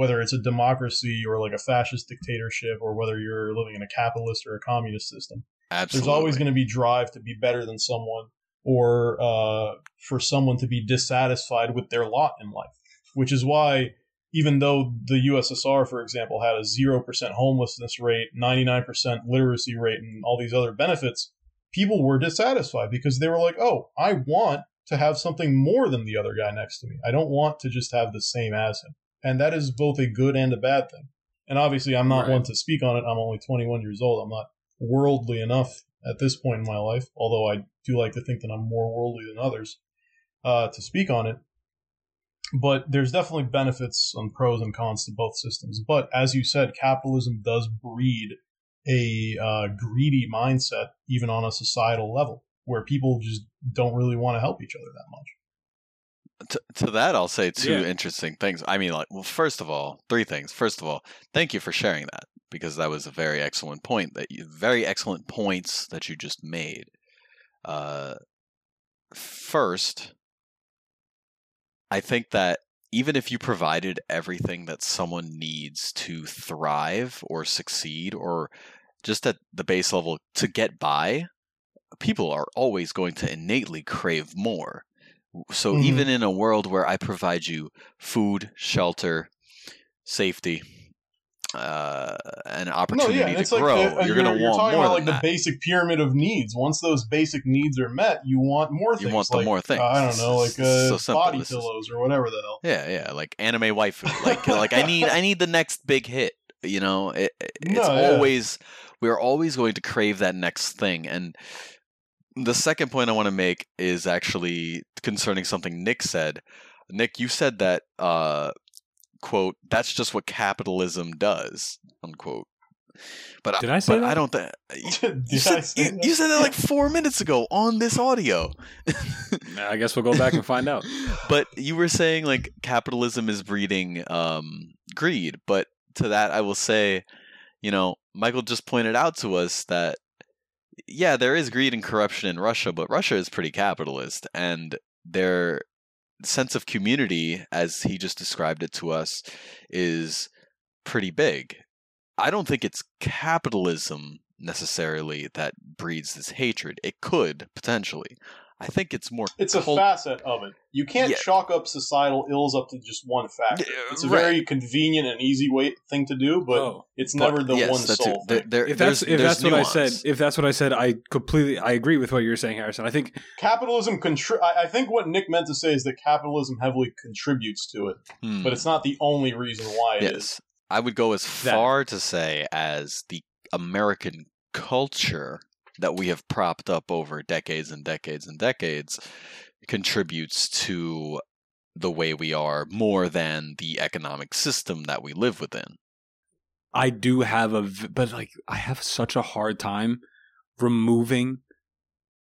[0.00, 3.88] Whether it's a democracy or like a fascist dictatorship, or whether you're living in a
[3.88, 6.06] capitalist or a communist system, Absolutely.
[6.06, 8.26] there's always going to be drive to be better than someone
[8.64, 9.72] or uh,
[10.08, 12.70] for someone to be dissatisfied with their lot in life
[13.14, 13.90] which is why
[14.32, 20.22] even though the ussr for example had a 0% homelessness rate 99% literacy rate and
[20.24, 21.32] all these other benefits
[21.72, 26.04] people were dissatisfied because they were like oh i want to have something more than
[26.04, 28.82] the other guy next to me i don't want to just have the same as
[28.84, 31.08] him and that is both a good and a bad thing
[31.48, 32.32] and obviously i'm not Right.
[32.32, 34.46] one to speak on it i'm only 21 years old i'm not
[34.80, 38.50] worldly enough at this point in my life, although I do like to think that
[38.50, 39.78] I'm more worldly than others
[40.44, 41.36] uh, to speak on it.
[42.52, 45.80] But there's definitely benefits and pros and cons to both systems.
[45.86, 48.30] But as you said, capitalism does breed
[48.88, 54.36] a uh, greedy mindset, even on a societal level, where people just don't really want
[54.36, 55.26] to help each other that much.
[56.48, 57.86] To, to that, I'll say two Yeah.
[57.86, 58.62] interesting things.
[58.66, 60.52] I mean, like, well, first of all, three things.
[60.52, 64.14] First of all, thank you for sharing that because that was a very excellent point
[64.14, 66.84] that you, very excellent points that you just made.
[67.64, 68.14] Uh,
[69.14, 70.14] first,
[71.90, 72.60] I think that
[72.92, 78.50] even if you provided everything that someone needs to thrive or succeed or
[79.02, 81.26] just at the base level to get by,
[82.00, 84.82] people are always going to innately crave more.
[85.52, 85.82] So Mhm.
[85.84, 89.28] even in a world where I provide you food, shelter,
[90.04, 90.62] safety,
[91.54, 92.16] uh,
[92.46, 94.56] an No, opportunity yeah, to it's like grow, the, uh, you're you're, going to want
[94.56, 95.22] talking more about like that.
[95.22, 96.54] the basic pyramid of needs.
[96.54, 99.08] Once those basic needs are met, you want more Things.
[99.08, 99.80] You want the like, more things.
[99.80, 100.62] uh, I don't know, like so
[100.94, 101.14] uh, simple.
[101.22, 102.60] body This is- pillows or whatever the hell.
[102.62, 104.04] Yeah, yeah, like anime waifu.
[104.24, 106.32] Like, like I need, I need the next big hit.
[106.62, 108.10] You know, it, it- it's No, yeah.
[108.12, 108.58] always
[109.00, 111.08] we're always going to crave that next thing.
[111.08, 111.34] And
[112.36, 116.40] the second point I want to make is actually concerning something Nick said.
[116.90, 118.52] Nick, you said that uh,
[119.22, 122.46] quote that's just what capitalism does unquote.
[123.42, 124.10] But Did I say but that?
[124.10, 124.50] I don't think
[125.00, 126.04] Did you said, you, that?
[126.04, 128.52] you said that like four minutes ago on this audio.
[129.58, 130.84] I guess we'll go back and find out.
[131.28, 135.40] but you were saying like capitalism is breeding um, greed.
[135.46, 137.04] But to that, I will say,
[137.62, 139.96] you know, Michael just pointed out to us that
[140.86, 145.62] yeah, there is greed and corruption in Russia, but Russia is pretty capitalist, and their
[146.24, 149.22] sense of community, as he just described it to us,
[149.70, 150.28] is
[150.84, 151.56] pretty big.
[152.18, 156.80] I don't think it's capitalism necessarily that breeds this hatred.
[156.82, 158.16] It could potentially.
[158.62, 159.26] I think it's more.
[159.38, 160.52] It's a cult- facet of it.
[160.72, 161.16] You can't Yeah.
[161.16, 163.64] chalk up societal ills up to just one factor.
[163.66, 164.20] Yeah, It's a right.
[164.20, 166.86] very convenient and easy way thing to do, but Oh.
[166.96, 168.50] it's But never the yes, one that's sole There- thing.
[168.50, 171.58] there- If that's if that's what I said, if that's what I said, I completely
[171.58, 172.84] I agree with what you're saying, Harrison.
[172.86, 176.58] I think Capitalism contri- I, I think what Nick meant to say is that capitalism
[176.60, 178.42] heavily contributes to it, Hmm.
[178.42, 180.12] but it's not the only reason why it is.
[180.12, 185.40] yes, I would go as That- far to say as the American culture
[185.80, 189.00] that we have propped up over decades and decades and decades
[189.66, 191.20] contributes to
[191.76, 195.76] the way we are more than the economic system that we live within.
[196.72, 200.00] I do have a, but like I have such a hard time
[200.58, 201.38] removing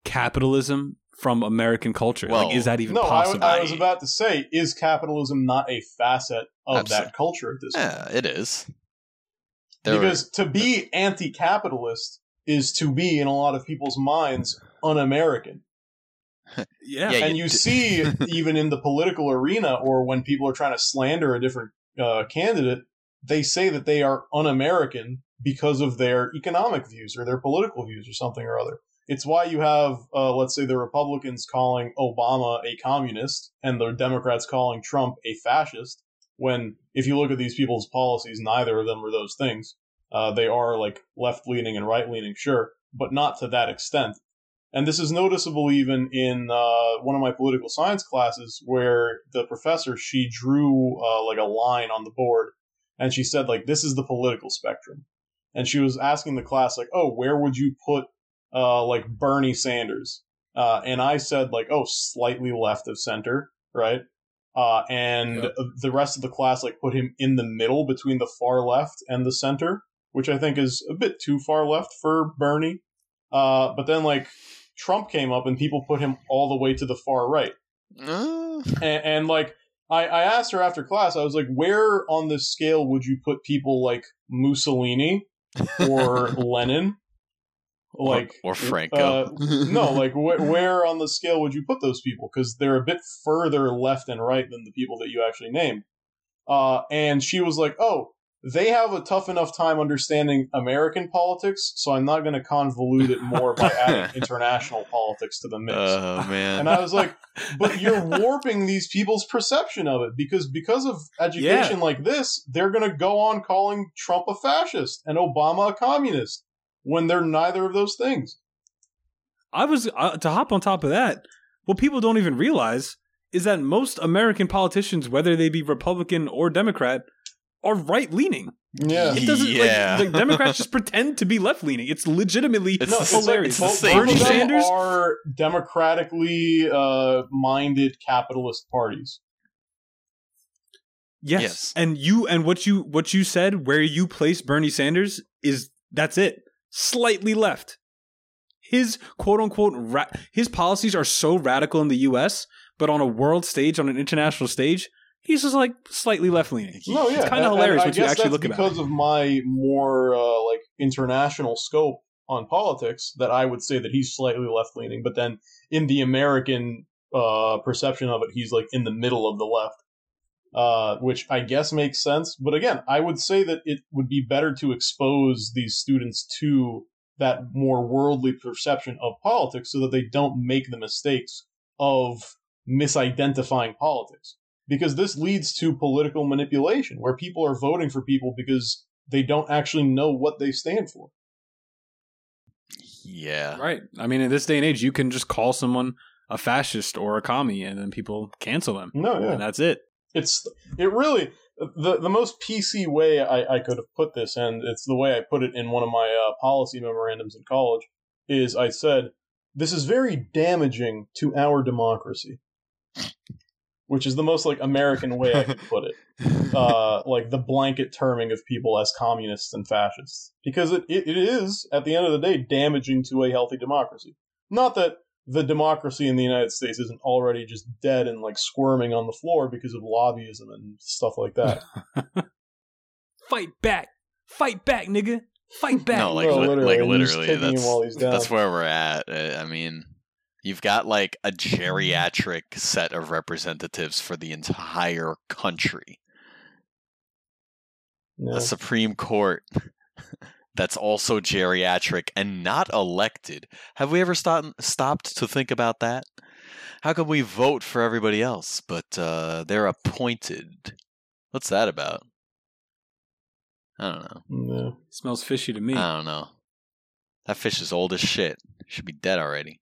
[0.05, 2.27] capitalism from American culture.
[2.29, 3.43] Well, like, is that even No, I, possible?
[3.43, 7.57] I was about to say, is capitalism not a facet of Absol- that culture at
[7.61, 7.85] this point?
[7.85, 8.65] Yeah, it is.
[9.83, 14.59] There are- because to be anti-capitalist is to be, in a lot of people's minds,
[14.81, 15.61] un-American.
[16.81, 20.49] yeah, Yeah, and you you d- see, even in the political arena, or when people
[20.49, 22.79] are trying to slander a different uh, candidate,
[23.21, 28.09] they say that they are un-American because of their economic views or their political views
[28.09, 28.79] or something or other.
[29.07, 33.91] It's why you have, uh, let's say, the Republicans calling Obama a communist and the
[33.91, 36.03] Democrats calling Trump a fascist.
[36.37, 39.75] When, if you look at these people's policies, neither of them are those things.
[40.11, 44.17] Uh, they are like left leaning and right leaning, sure, but not to that extent.
[44.71, 49.45] And this is noticeable even in uh, one of my political science classes where the
[49.45, 52.49] professor, she drew uh, like a line on the board
[52.99, 55.05] and she said like, this is the political spectrum.
[55.55, 58.05] And she was asking the class like, oh, where would you put
[58.53, 60.23] uh, like Bernie Sanders?
[60.55, 64.01] Uh, and I said like, oh, slightly left of center, right?
[64.55, 65.53] Uh, and Yep.
[65.81, 69.03] the rest of the class like put him in the middle between the far left
[69.07, 72.79] and the center, which I think is a bit too far left for Bernie.
[73.31, 74.27] Uh, but then like
[74.77, 77.53] Trump came up and people put him all the way to the far right.
[77.99, 79.55] Uh, And, and like
[79.89, 83.17] I, I asked her after class, I was like, where on this scale would you
[83.23, 85.25] put people like Mussolini
[85.79, 86.95] or Lenin?
[87.95, 88.97] Like or, or Franco.
[88.97, 92.29] uh, no, like wh- where on the scale would you put those people?
[92.33, 95.83] Because they're a bit further left and right than the people that you actually named.
[96.47, 98.11] Uh, and she was like, "Oh,
[98.43, 103.09] they have a tough enough time understanding American politics, so I'm not going to convolute
[103.09, 106.59] it more by adding international politics to the mix." oh man.
[106.59, 107.15] and I was like,
[107.57, 112.71] "But you're warping these people's perception of it because because of education like this, they're
[112.71, 116.45] going to go on calling Trump a fascist and Obama a communist
[116.83, 118.37] when they're neither of those things."
[119.51, 121.25] I was uh, to hop on top of that.
[121.65, 122.97] What people don't even realize
[123.31, 127.01] is that most American politicians, whether they be Republican or Democrat,
[127.63, 128.49] are right leaning.
[128.73, 129.15] Yeah.
[129.15, 129.97] It doesn't Yeah.
[129.99, 131.87] like the Democrats just pretend to be left leaning.
[131.87, 133.59] It's legitimately It's No, the- it's hilarious.
[133.59, 134.27] it's the same both of shit.
[134.27, 139.19] them Sanders are democratically uh, minded capitalist parties.
[141.21, 141.41] Yes.
[141.41, 141.73] Yes.
[141.75, 146.17] And you and what you what you said where you place Bernie Sanders is that's
[146.17, 146.43] it.
[146.69, 147.77] Slightly left.
[148.61, 152.45] His quote unquote ra- his policies are so radical in the US,
[152.77, 154.89] but on a world stage, on an international stage,
[155.21, 156.81] he's just like slightly left leaning.
[156.87, 159.41] No, yeah, It's kinda hilarious and I once you actually look at because of my
[159.45, 164.75] more uh, like international scope on politics that I would say that he's slightly left
[164.75, 165.39] leaning, but then
[165.71, 169.83] in the American uh, perception of it, he's like in the middle of the left,
[170.53, 172.35] uh, which I guess makes sense.
[172.35, 176.85] But again, I would say that it would be better to expose these students to
[177.17, 181.45] that more worldly perception of politics so that they don't make the mistakes
[181.79, 182.35] of
[182.67, 184.37] misidentifying politics
[184.69, 189.49] because this leads to political manipulation where people are voting for people because they don't
[189.49, 191.09] actually know what they stand for.
[193.03, 193.57] Yeah.
[193.57, 193.81] Right.
[193.97, 195.95] I mean, in this day and age, you can just call someone
[196.29, 199.31] a fascist or a commie, and then people cancel them, No, yeah.
[199.31, 199.79] and that's it.
[200.13, 204.63] It's it really the the most PC way I, I could have put this, and
[204.63, 207.81] it's the way I put it in one of my uh, policy memorandums in college.
[208.27, 209.09] Is I said
[209.55, 212.39] this is very damaging to our democracy,
[213.89, 215.95] which is the most like American way I could put it.
[216.55, 221.17] uh, like the blanket terming of people as communists and fascists because it, it, it
[221.17, 224.15] is at the end of the day damaging to a healthy democracy
[224.49, 228.93] not that the democracy in the united states isn't already just dead and like squirming
[228.93, 231.63] on the floor because of lobbyism and stuff like that
[233.29, 233.89] Fight back,
[234.25, 235.21] fight back, nigga,
[235.61, 235.99] fight back.
[235.99, 237.35] No, like No, li- literally, like literally.
[237.35, 238.11] That's while he's down.
[238.11, 239.03] that's where we're at.
[239.07, 239.85] I mean,
[240.43, 245.99] you've got like a geriatric set of representatives for the entire country.
[248.17, 248.37] Yeah.
[248.37, 249.43] A Supreme Court
[250.55, 253.47] that's also geriatric and not elected.
[253.75, 256.03] Have we ever stopped stopped to think about that?
[256.81, 260.73] How can we vote for everybody else, but uh, they're appointed?
[261.31, 262.03] What's that about?
[263.77, 264.55] I don't know.
[264.55, 264.71] Yeah.
[264.89, 265.75] Smells fishy to me.
[265.75, 266.27] I don't know.
[267.25, 268.41] That fish is old as shit.
[268.67, 269.61] Should be dead already.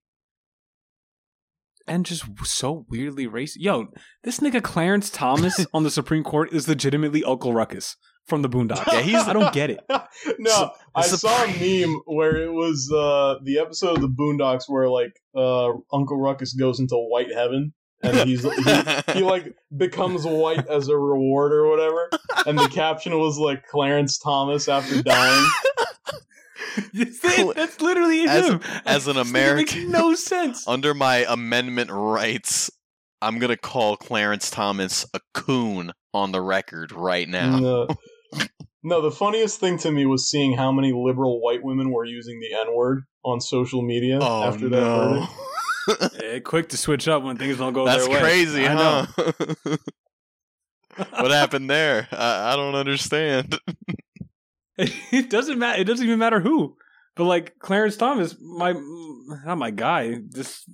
[1.88, 3.56] And just so weirdly racist.
[3.58, 3.88] Yo,
[4.24, 7.96] this nigga Clarence Thomas on the Supreme Court is legitimately Uncle Ruckus
[8.26, 8.86] from the Boondocks.
[8.92, 9.80] Yeah, he's- I don't get it.
[10.38, 14.88] no, I saw a meme where it was uh, the episode of the Boondocks where
[14.88, 17.72] like uh, Uncle Ruckus goes into white heaven
[18.02, 22.10] and he's he, he like becomes white as a reward or whatever,
[22.46, 25.50] and the caption was like Clarence Thomas after dying.
[26.94, 28.60] That's literally As- him.
[28.84, 30.66] as an This nigga American- makes no sense.
[30.68, 32.70] Under my amendment rights,
[33.22, 37.58] I'm gonna call Clarence Thomas a coon on the record right now.
[37.58, 37.88] No.
[38.82, 42.38] no, the funniest thing to me was seeing how many liberal white women were using
[42.40, 45.26] the N word on social media Oh after that no,
[45.86, 46.22] verdict.
[46.22, 48.20] Eh, quick to switch up when things don't go that's their way.
[48.20, 49.06] That's crazy, I huh?
[49.66, 49.76] know.
[51.22, 52.08] what happened there?
[52.12, 53.58] I, I don't understand.
[55.12, 55.80] it doesn't matter.
[55.80, 56.76] It doesn't even matter who.
[57.16, 58.74] But like Clarence Thomas, my
[59.44, 60.64] not my guy, this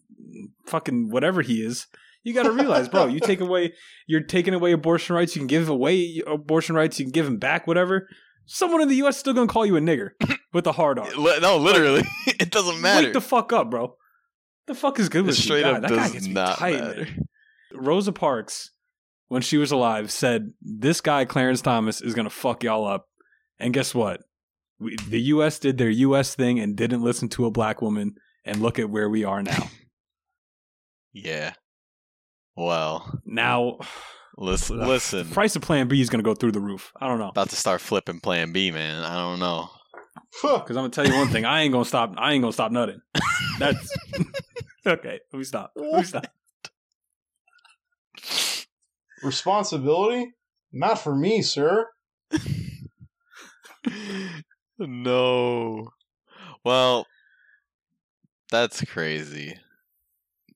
[0.66, 1.86] fucking whatever he is.
[2.22, 3.06] You got to realize, bro.
[3.06, 3.74] You take away,
[4.06, 5.34] you're taking away abortion rights.
[5.34, 6.98] You can give away abortion rights.
[6.98, 8.08] You can give them back, whatever.
[8.46, 9.14] Someone in the U.S.
[9.16, 10.10] is still gonna call you a nigger
[10.52, 11.08] with a hard R.
[11.40, 13.06] No, literally, it doesn't matter.
[13.06, 13.96] Wake the fuck up, bro.
[14.66, 15.42] The fuck is good it with you?
[15.44, 17.04] straight God, up that guy does gets me not tight, matter.
[17.04, 17.28] man.
[17.74, 18.70] Rosa Parks,
[19.28, 23.08] when she was alive, said this guy Clarence Thomas is gonna fuck y'all up.
[23.58, 24.22] And guess what?
[24.78, 25.58] We, the U.S.
[25.58, 26.34] did their U.S.
[26.34, 28.16] thing and didn't listen to a black woman.
[28.44, 29.70] And look at where we are now.
[31.14, 31.52] Yeah.
[32.56, 33.78] Well, now,
[34.36, 35.28] listen, the listen.
[35.30, 36.92] price of Plan B is gonna go through the roof.
[37.00, 37.28] I don't know.
[37.28, 39.04] About to start flipping Plan B, man.
[39.04, 39.70] I don't know.
[40.42, 42.14] Because I'm gonna tell you one thing, I ain't gonna stop.
[42.16, 43.00] I ain't gonna stop nutting.
[43.60, 43.96] That's
[44.86, 45.20] okay.
[45.32, 45.70] Let me stop.
[45.76, 46.26] Let me stop.
[49.22, 50.32] Responsibility?
[50.72, 51.86] Not for me, sir.
[54.78, 55.88] no.
[56.64, 57.06] Well,
[58.50, 59.56] that's crazy.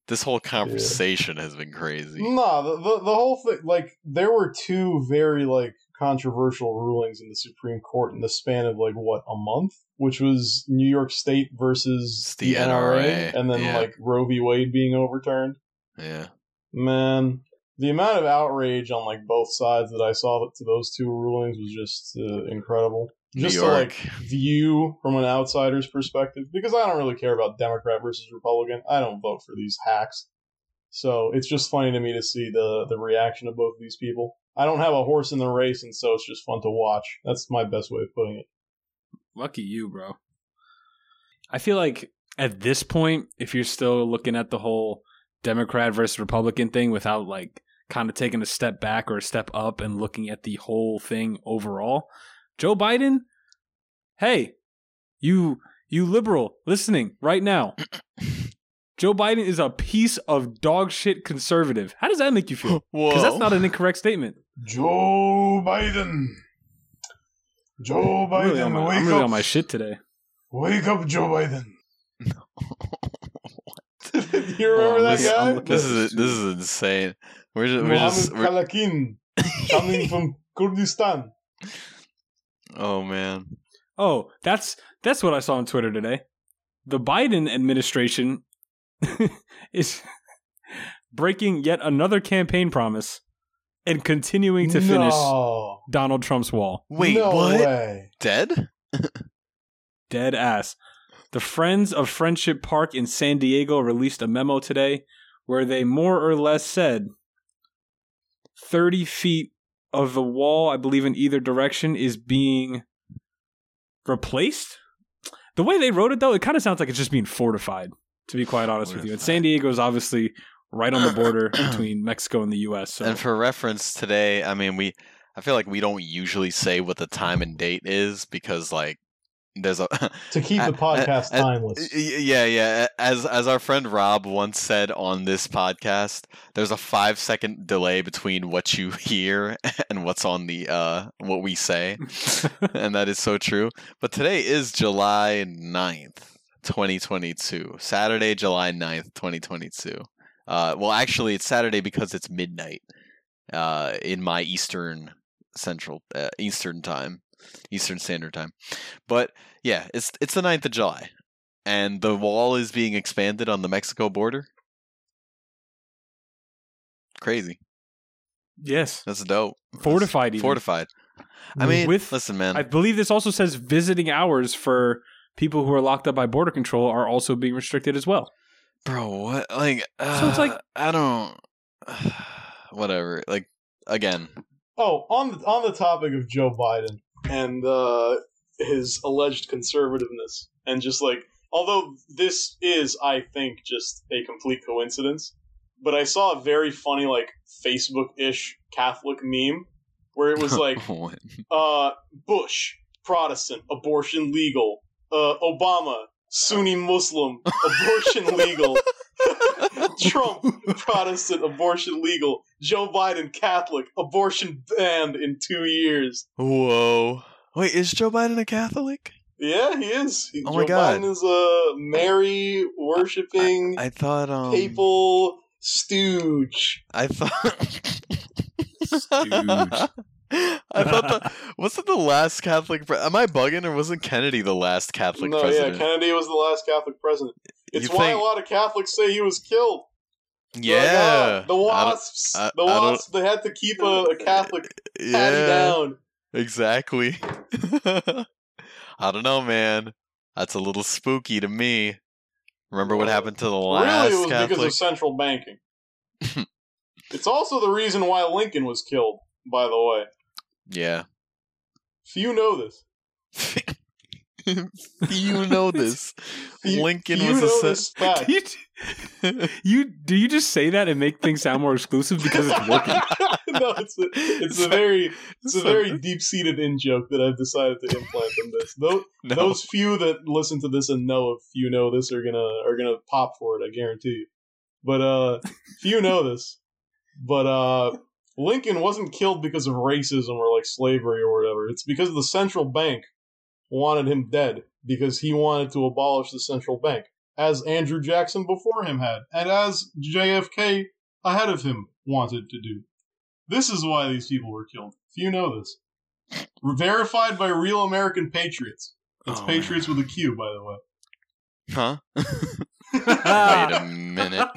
[0.06, 2.22] This whole conversation has been crazy.
[2.22, 7.28] Nah, the, the the whole thing like there were two very like controversial rulings in
[7.28, 11.10] the Supreme Court in the span of like what a month, which was New York
[11.10, 13.76] State versus It's the NRA, and then yeah.
[13.76, 14.40] like Roe v.
[14.40, 15.56] Wade being overturned.
[15.98, 16.28] Yeah.
[16.72, 17.40] Man,
[17.78, 21.56] the amount of outrage on like both sides that I saw to those two rulings
[21.58, 23.10] was just uh, incredible.
[23.36, 27.58] Just New to like view from an outsider's perspective, because I don't really care about
[27.58, 28.82] Democrat versus Republican.
[28.88, 30.28] I don't vote for these hacks,
[30.90, 33.96] so it's just funny to me to see the the reaction of both of these
[33.96, 34.36] people.
[34.56, 37.20] I don't have a horse in the race, and so it's just fun to watch.
[37.22, 38.46] That's my best way of putting it.
[39.36, 40.16] Lucky you, bro.
[41.50, 45.02] I feel like at this point, if you're still looking at the whole
[45.42, 49.50] Democrat versus Republican thing without like kind of taking a step back or a step
[49.52, 52.08] up and looking at the whole thing overall,
[52.58, 53.20] Joe Biden,
[54.16, 54.54] hey,
[55.20, 57.76] you you liberal listening right now.
[58.96, 61.94] Joe Biden is a piece of dog shit conservative.
[62.00, 62.84] How does that make you feel?
[62.92, 64.36] Because that's not an incorrect statement.
[64.64, 66.26] Joe Biden.
[67.80, 69.24] Joe I'm Biden, really, on my, wake I'm really up.
[69.24, 69.98] on my shit today.
[70.50, 71.64] Wake up, Joe Biden.
[72.20, 72.32] you
[74.20, 75.60] Hold remember oh, on, that listen, guy?
[75.60, 77.14] This is this is insane.
[77.54, 79.16] We're just, we're just Mohammed we're, Kalakin,
[79.70, 81.30] coming from Kurdistan.
[82.78, 83.56] Oh man.
[83.98, 86.20] Oh, that's that's what I saw on Twitter today.
[86.86, 88.44] The Biden administration
[89.72, 90.02] is
[91.12, 93.20] breaking yet another campaign promise
[93.84, 96.84] and continuing to finish No, Donald Trump's wall.
[96.88, 97.60] Wait, no what?
[97.60, 98.10] Way.
[98.20, 98.68] Dead?
[100.10, 100.76] Dead ass.
[101.32, 105.04] The Friends of Friendship Park in San Diego released a memo today
[105.44, 107.08] where they more or less said
[108.64, 109.52] 30 feet
[109.92, 112.82] of the wall, I believe in either direction, is being
[114.06, 114.78] replaced.
[115.56, 117.90] The way they wrote it, though, it kind of sounds like it's just being fortified,
[118.28, 119.12] to be quite honest with you.
[119.12, 120.32] And San Diego is obviously
[120.70, 122.94] right on the border between Mexico and the U.S.
[122.94, 124.92] So And for reference today, I mean we
[125.36, 128.98] I feel like we don't usually say what the time and date is because like
[129.62, 129.88] there's a
[130.32, 131.94] To keep the podcast uh, timeless.
[131.94, 132.86] Yeah, yeah.
[132.98, 138.02] As as our friend Rob once said on this podcast, there's a five second delay
[138.02, 139.56] between what you hear
[139.90, 141.96] and what's on the uh what we say.
[142.74, 143.70] and that is so true.
[144.00, 146.22] But today is July 9th,
[146.62, 147.76] 2022.
[147.78, 150.02] Saturday, July 9th, 2022.
[150.46, 152.82] Uh well actually it's Saturday because it's midnight
[153.52, 155.12] uh in my eastern
[155.56, 157.22] central uh, eastern time.
[157.70, 158.52] Eastern Standard Time.
[159.06, 159.30] But
[159.62, 161.10] yeah, it's it's the 9th of July.
[161.66, 164.46] And the wall is being expanded on the Mexico border.
[167.20, 167.58] Crazy.
[168.62, 169.56] yes, That's dope.
[169.82, 170.34] Fortified.
[170.34, 170.42] Even.
[170.42, 170.86] Fortified.
[171.58, 172.56] I mean, With- listen, man.
[172.56, 175.02] I believe this also says visiting hours for
[175.36, 178.30] people who are locked up by border control are also being restricted as well.
[178.84, 179.46] Bro, what?
[179.50, 181.38] Like, So it's like- uh, I don't.
[182.72, 183.22] Whatever.
[183.26, 183.48] Like,
[183.86, 184.28] again,
[184.80, 188.16] Oh, on the, on the topic of Joe Biden and uh,
[188.58, 195.34] his alleged conservativeness, and just like, although this is, I think, just a complete coincidence,
[195.82, 197.30] but I saw a very funny, like,
[197.64, 199.66] Facebook ish Catholic meme
[200.14, 200.78] where it was like,
[201.50, 201.90] uh,
[202.26, 204.82] Bush, Protestant, abortion legal.
[205.10, 208.76] Uh, Obama, Sunni Muslim, abortion legal.
[210.00, 210.44] Trump,
[210.76, 212.42] Protestant, abortion legal.
[212.60, 216.26] Joe Biden, Catholic, abortion banned in two years.
[216.36, 217.22] Whoa.
[217.56, 219.12] Wait, is Joe Biden a Catholic?
[219.38, 220.28] Yeah, he is.
[220.32, 221.00] He- Oh Joe my God.
[221.00, 224.52] Biden is a Mary worshipping I thought, um.
[224.52, 226.84] papal stooge.
[226.92, 227.30] I thought.
[228.84, 229.88] Stooge.
[230.30, 232.86] I thought the wasn't the last Catholic.
[232.86, 235.74] Pre- Am I bugging, or wasn't Kennedy the last Catholic no, president?
[235.74, 237.34] yeah, Kennedy was the last Catholic president.
[237.72, 239.82] It's You why think- a lot of Catholics say he was killed.
[240.54, 242.34] yeah, uh, the wasps.
[242.36, 243.10] I- the I don't- wasps.
[243.10, 244.64] They had to keep a, a Catholic
[244.98, 245.98] patty yeah, down.
[246.32, 247.16] exactly.
[247.84, 249.92] I don't know, man.
[250.36, 251.98] That's a little spooky to me.
[252.70, 254.48] Remember what happened to the last Really, it was Catholic?
[254.50, 255.58] because of central banking.
[257.10, 259.20] it's also the reason why Lincoln was killed.
[259.50, 260.04] By the way,
[260.68, 261.04] Yeah.
[262.04, 262.84] few know this.
[265.10, 266.14] you know this.
[266.62, 270.98] Few, Lincoln few was a know sen- you, you do you just say that and
[270.98, 272.94] make things sound more exclusive because it's working?
[273.60, 275.12] no, it's a, it's a very
[275.44, 278.74] it's a very deep seated in joke that I've decided to implant in this.
[278.74, 279.34] Those, no.
[279.36, 282.76] those few that listen to this and know if you know this are gonna are
[282.76, 283.64] gonna pop for it.
[283.64, 284.26] I guarantee you.
[284.82, 285.40] But uh,
[285.80, 286.58] few know this.
[287.24, 287.96] But uh,
[288.36, 291.68] Lincoln wasn't killed because of racism or like slavery or whatever.
[291.68, 293.04] It's because of the central bank
[293.70, 298.84] wanted him dead because he wanted to abolish the central bank, as Andrew Jackson before
[298.84, 300.84] him had, and as JFK
[301.24, 302.82] ahead of him wanted to do.
[303.48, 304.94] This is why these people were killed.
[305.14, 305.76] Few know this.
[306.62, 308.94] Verified by real American patriots.
[309.26, 310.76] It's Oh, patriots with a Q, by the way.
[311.70, 311.96] Huh?
[312.94, 314.48] Wait a minute.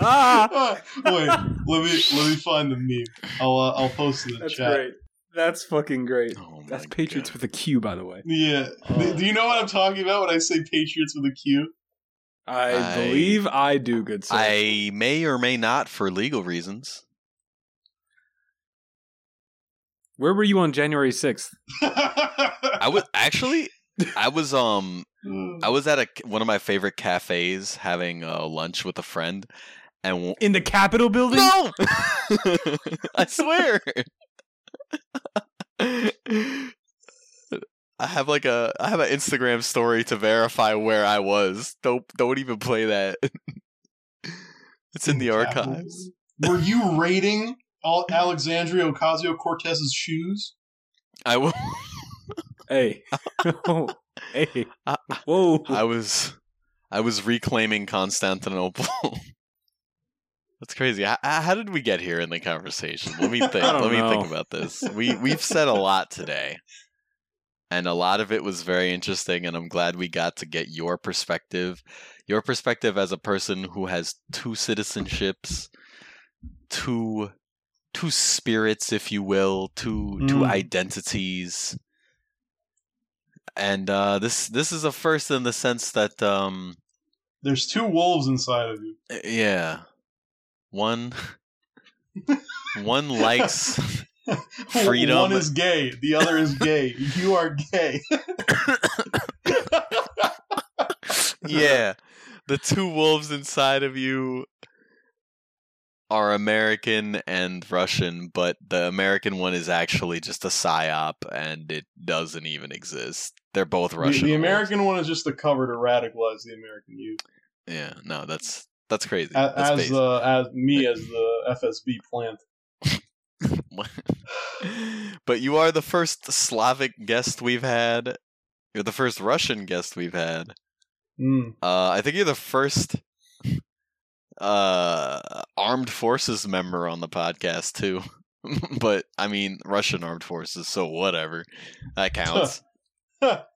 [1.05, 1.27] Wait,
[1.67, 3.03] let me let me find the meme.
[3.39, 4.75] I'll uh, I'll post it in the That's chat.
[4.75, 4.93] great.
[5.35, 6.35] That's fucking great.
[6.37, 7.35] Oh That's Patriots God.
[7.35, 8.21] with a Q, by the way.
[8.25, 8.67] Yeah.
[8.89, 9.13] Oh.
[9.13, 11.73] Do you know what I'm talking about when I say patriots with a Q?
[12.47, 14.35] I, I- believe I do, good sir.
[14.37, 17.03] I may or may not for legal reasons.
[20.17, 21.49] Where were you on January sixth?
[21.81, 23.69] I was actually
[24.15, 25.03] I was um
[25.63, 29.45] I was at a one of my favorite cafes having uh, lunch with a friend
[30.03, 31.37] and w- In the Capitol building?
[31.39, 31.71] No!
[33.15, 33.81] I swear.
[37.99, 41.75] I have like a I have an Instagram story to verify where I was.
[41.83, 43.17] Don't don't even play that.
[44.93, 45.71] It's in the Capitol.
[45.71, 46.09] archives.
[46.45, 50.53] Were you raiding Al- Alexandria Ocasio Cortez's shoes?
[51.25, 51.53] I will.
[52.67, 53.03] Hey.
[54.33, 54.65] hey.
[54.85, 55.63] I- Whoa.
[55.69, 56.33] I was.
[56.91, 58.85] I was reclaiming Constantinople.
[60.61, 61.01] That's crazy.
[61.03, 63.13] How, how did we get here in the conversation?
[63.19, 63.53] Let me think.
[63.63, 64.83] Let me think about this.
[64.95, 66.57] We we've said a lot today,
[67.71, 69.45] and a lot of it was very interesting.
[69.47, 71.81] And I'm glad we got to get your perspective,
[72.27, 75.67] your perspective as a person who has two citizenships,
[76.69, 77.31] two
[77.93, 80.49] two spirits, if you will, two two Mm.
[80.51, 81.75] identities.
[83.55, 86.75] And uh, this this is a first in the sense that um,
[87.41, 88.95] There's two wolves inside of you.
[89.09, 89.81] uh, Yeah.
[90.71, 91.13] One
[92.83, 93.79] one likes
[94.69, 95.17] Freedom.
[95.17, 95.91] One is gay.
[95.99, 96.95] The other is gay.
[97.15, 98.01] you are gay.
[101.47, 101.93] Yeah.
[102.47, 104.45] The two wolves inside of you
[106.09, 111.85] are American and Russian, but the American one is actually just a psyop and it
[112.03, 113.39] doesn't even exist.
[113.53, 114.27] They're both Russian.
[114.27, 114.45] the wolves.
[114.45, 117.19] American one is just the cover to radicalize the American youth.
[117.67, 119.31] Yeah, no, that's that's crazy.
[119.33, 122.41] As, That's as as me as the FSB plant.
[125.25, 128.17] but you are the first Slavic guest we've had.
[128.75, 130.49] You're the first Russian guest we've had.
[131.17, 131.53] Mm.
[131.63, 132.97] Uh, I think you're the first
[134.41, 138.01] uh, armed forces member on the podcast too.
[138.81, 141.45] but I mean, Russian armed forces, so whatever.
[141.95, 142.61] That counts.
[143.21, 143.53] this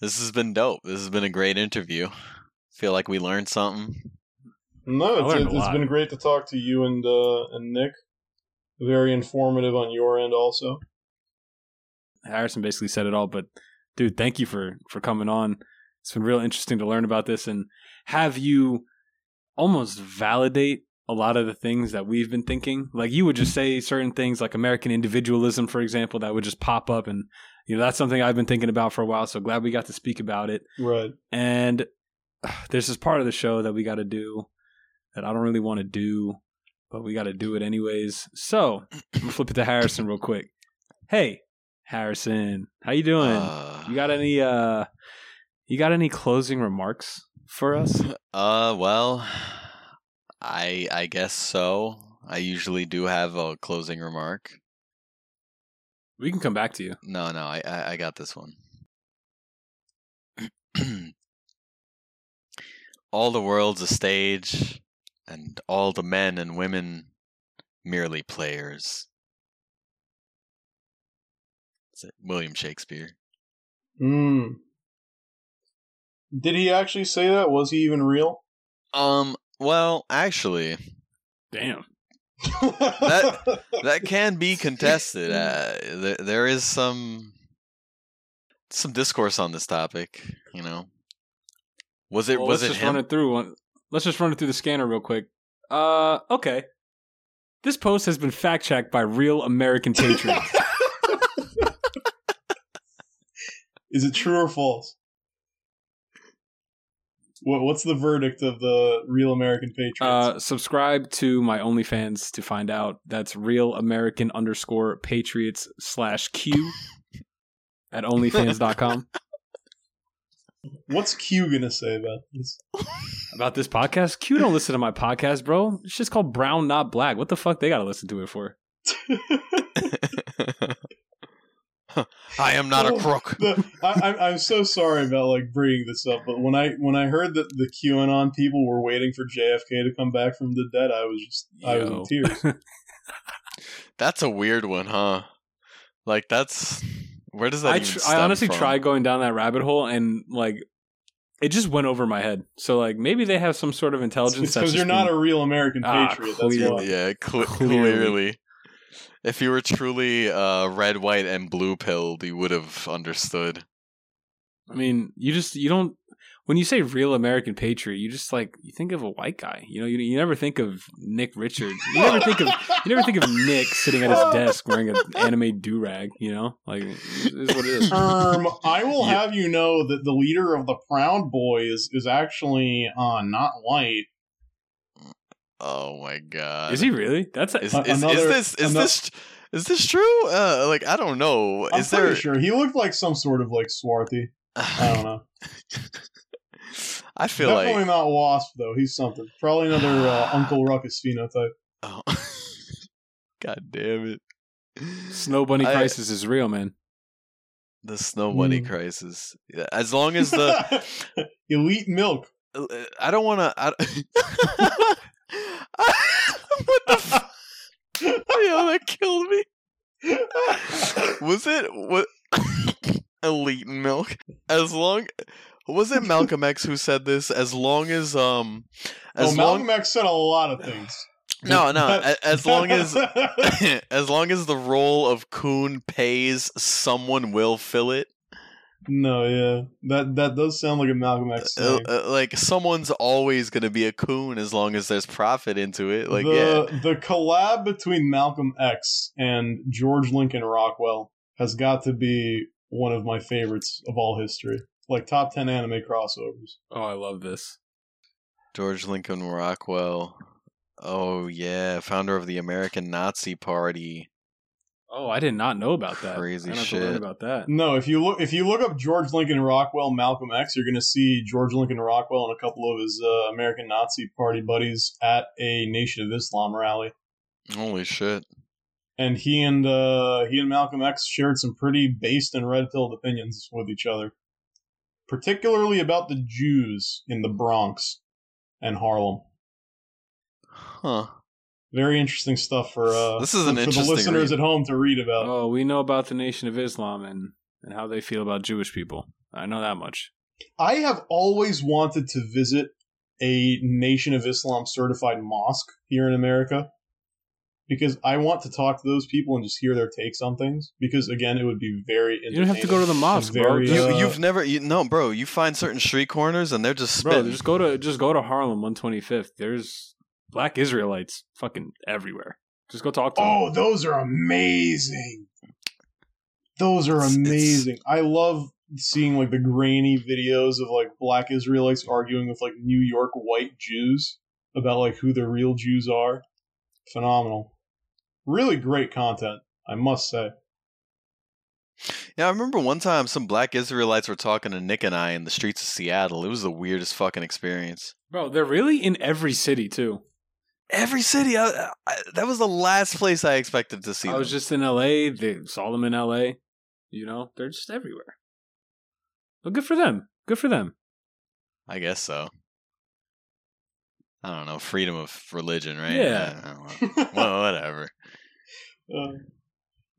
[0.00, 0.82] has been dope.
[0.84, 2.08] This has been a great interview.
[2.78, 3.96] Feel like we learned something.
[4.86, 7.72] no, I it's, learned a it's been great to talk to you and uh, and
[7.72, 7.90] Nick.
[8.80, 10.78] Very informative on your end, also.
[12.24, 13.46] Harrison basically said it all, but
[13.96, 15.56] dude, thank you for for coming on.
[16.02, 17.66] It's been real interesting to learn about this and
[18.06, 18.84] have you
[19.56, 22.90] almost validate a lot of the things that we've been thinking.
[22.94, 26.60] Like you would just say certain things like American individualism, for example, that would just
[26.60, 27.24] pop up and
[27.66, 29.26] you know, that's something I've been thinking about for a while.
[29.26, 30.62] So glad we got to speak about it.
[30.78, 31.10] Right.
[31.32, 31.84] And
[32.70, 34.46] there's this part of the show that we got to do
[35.14, 36.34] that I don't really want to do,
[36.90, 38.28] but we got to do it anyways.
[38.34, 40.50] So I'm gonna flip it to Harrison real quick.
[41.08, 41.40] Hey,
[41.84, 43.30] Harrison, how you doing?
[43.30, 44.84] Uh, you got any uh,
[45.66, 48.02] you got any closing remarks for us?
[48.34, 49.26] Uh, well,
[50.40, 51.98] I I guess so.
[52.28, 54.60] I usually do have a closing remark.
[56.20, 56.94] We can come back to you.
[57.02, 58.52] No, no, I I, I got this one.
[63.10, 64.80] all the world's a stage,
[65.26, 67.06] and all the men and women
[67.84, 69.06] merely players.
[71.94, 73.10] Is it William Shakespeare?
[74.00, 74.56] Mm.
[76.38, 77.50] Did he actually say that?
[77.50, 78.42] Was he even real?
[78.92, 79.36] Um.
[79.60, 80.76] Well, actually,
[81.50, 81.84] Damn.
[82.62, 85.32] That- that can be contested.
[85.32, 87.32] Uh, there, there is some
[88.70, 90.22] some discourse on this topic.
[90.54, 90.86] You know,
[92.10, 92.94] was it Well, was let's it just him?
[92.94, 93.54] run it through one.
[93.90, 95.26] Let's just run it through the scanner real quick.
[95.70, 96.64] Uh, okay.
[97.62, 100.54] This post has been fact checked by real American patriots.
[103.90, 104.96] Is it true or false?
[107.42, 110.00] What, what's the verdict of the real American Patriots?
[110.02, 113.00] Uh, subscribe to my OnlyFans to find out.
[113.06, 116.70] That's real American underscore patriots slash Q
[117.92, 119.06] at OnlyFans.com.
[120.88, 122.58] What's Q gonna say about this?
[123.34, 125.80] About this podcast, Q don't listen to my podcast, bro.
[125.84, 127.16] It's just called Brown Not Black.
[127.16, 128.56] What the fuck they gotta listen to it for?
[132.38, 133.36] I am not a Oh, crook.
[133.38, 136.94] The- I, I, I'm so sorry about like bringing this up, but when I when
[136.96, 140.68] I heard that the QAnon people were waiting for JFK to come back from the
[140.72, 142.44] dead, I was just I was in tears.
[143.98, 145.22] That's a weird one, huh?
[146.06, 146.82] Like that's
[147.32, 148.56] where does that I, even tr- I honestly from?
[148.56, 150.56] tried going down that rabbit hole and like
[151.40, 152.42] it just went over my head.
[152.58, 154.54] So like maybe they have some sort of intelligence.
[154.54, 156.36] because you're not a real American Ah, patriot.
[156.40, 156.74] That's clearly.
[156.74, 156.82] why.
[156.82, 157.76] Yeah, cle- Clearly.
[157.92, 158.38] clearly.
[159.24, 163.64] If you were truly uh, red, white, and blue pilled, you would have understood.
[164.70, 165.96] I mean, you just you don't
[166.48, 169.66] when you say real American patriot, you just like you think of a white guy.
[169.68, 171.74] You know, you, you never think of Nick Richard.
[171.94, 172.48] You never think of
[172.86, 176.08] you never think of Nick sitting at his desk wearing an anime do rag.
[176.18, 177.92] You know, like this is what it is.
[177.92, 179.20] Um, I will Yeah.
[179.20, 184.04] have you know that the leader of the Proud Boys is actually uh, not white.
[185.60, 186.72] Oh my god!
[186.72, 187.26] Is he really?
[187.34, 189.10] That's a, Is, A- is, is this is ano- this
[189.52, 190.28] is this true?
[190.28, 191.68] Uh, like I don't know.
[191.70, 192.14] I'm is pretty there?
[192.16, 194.28] sure he looked like some sort of like swarthy.
[194.56, 195.22] I don't know.
[197.16, 198.74] I feel Definitely like not Wasp though.
[198.76, 199.26] He's something.
[199.40, 201.50] Probably another uh, Uncle Ruckus phenotype.
[201.82, 202.02] oh.
[203.40, 204.20] God damn it.
[205.10, 206.74] Snow Bunny I- crisis is real, man.
[207.84, 208.66] The snow bunny Mm.
[208.68, 209.36] crisis.
[209.54, 210.84] Yeah, As long as the
[211.48, 212.28] elite milk.
[212.52, 212.66] Uh,
[213.00, 213.54] I don't want to.
[213.56, 213.68] I,
[216.64, 216.92] what the?
[216.92, 217.24] F-
[218.00, 219.44] Yo, that killed me.
[221.20, 222.06] Was it what?
[223.22, 224.16] Elite milk.
[224.48, 225.06] As long
[225.68, 227.30] was it Malcolm X who said this?
[227.30, 228.64] As long as um,
[229.14, 230.96] as Malcolm long X said a lot of things.
[231.44, 232.96] no no as long as
[233.90, 238.08] as long as the role of coon pays, someone will fill it.
[238.88, 243.50] no, yeah, that that does sound like a Malcolm X Uh, uh, like someone's always
[243.50, 246.10] gonna be a coon as long as there's profit into it.
[246.10, 246.32] Like the
[246.70, 252.92] yeah, the collab between Malcolm X and George Lincoln Rockwell has got to be one
[252.92, 254.58] of my favorites of all history.
[254.88, 256.56] Like top ten anime crossovers.
[256.70, 257.58] Oh, I love this.
[258.54, 260.16] George Lincoln Rockwell.
[260.80, 264.10] Oh yeah, founder of the American Nazi Party.
[264.90, 266.16] Oh, I did not know about that.
[266.16, 266.96] Crazy I don't have learn shit.
[266.96, 267.48] about that.
[267.48, 270.80] No, if you look if you look up George Lincoln Rockwell Malcolm X, you're gonna
[270.80, 275.26] see George Lincoln Rockwell and a couple of his uh, American Nazi Party buddies at
[275.38, 276.92] a Nation of Islam rally.
[277.54, 278.24] Holy shit!
[278.98, 283.48] and he and uh, he and Malcolm X shared some pretty based and red-pilled opinions
[283.52, 284.12] with each other,
[285.08, 288.00] particularly about the Jews in the Bronx
[288.60, 289.20] and Harlem.
[290.50, 291.06] Huh?
[291.72, 294.38] Very interesting stuff for uh, This is an for, for the listeners read.
[294.38, 295.26] at home to read about.
[295.26, 297.32] Oh, we know about the Nation of Islam and,
[297.62, 299.08] and how they feel about Jewish people.
[299.34, 300.12] I know that much.
[300.58, 302.68] I have always wanted to visit
[303.20, 306.70] a Nation of Islam certified mosque here in America
[307.68, 310.72] because I want to talk to those people and just hear their takes on things.
[310.80, 312.20] Because again, it would be very.
[312.22, 313.56] You don't have to go to the mosque, and bro.
[313.58, 315.10] You, uh, you've never, you, no, bro.
[315.10, 317.30] You find certain street corners and they're just Bro, spitting.
[317.32, 319.30] just go to just go to Harlem 125th.
[319.36, 319.94] There's
[320.30, 322.38] black Israelites fucking everywhere.
[322.70, 323.28] Just go talk to them.
[323.30, 325.26] Oh, those are amazing.
[326.58, 327.78] Those are It's- it's- amazing.
[327.86, 332.80] I love seeing like the grainy videos of like black Israelites arguing with like New
[332.80, 334.18] York white Jews
[334.56, 336.22] about like who the real Jews are.
[336.92, 337.52] Phenomenal.
[338.28, 340.28] Really great content, I must say.
[342.18, 345.24] Yeah, I remember one time some black Israelites were talking to Nick and I in
[345.24, 346.26] the streets of Seattle.
[346.26, 347.94] It was the weirdest fucking experience.
[348.10, 350.02] Bro, they're really in every city too.
[350.68, 354.16] Every city, I, I, that was the last place I expected to see them.
[354.16, 354.18] I them.
[354.18, 355.10] was just in LA.
[355.10, 356.32] They saw them in LA.
[356.90, 358.18] You know, they're just everywhere.
[359.42, 360.10] But good for them.
[360.26, 360.74] Good for them.
[361.66, 362.28] I guess so.
[364.22, 365.92] I don't know, freedom of religion, right?
[365.92, 366.40] Yeah.
[366.42, 367.06] I don't know.
[367.14, 367.88] well, whatever.
[368.92, 369.12] Uh,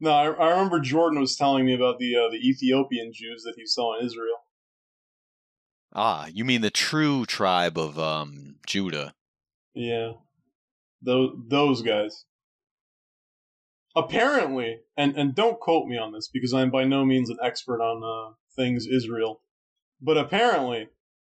[0.02, 3.56] no, I, I remember Jordan was telling me about the uh, the Ethiopian Jews that
[3.56, 4.38] he saw in Israel.
[5.94, 9.14] Ah, you mean the true tribe of um Judah?
[9.74, 10.14] Yeah,
[11.02, 12.26] those those guys.
[13.96, 17.82] Apparently, and and don't quote me on this because I'm by no means an expert
[17.82, 19.42] on uh, things Israel,
[20.02, 20.90] but apparently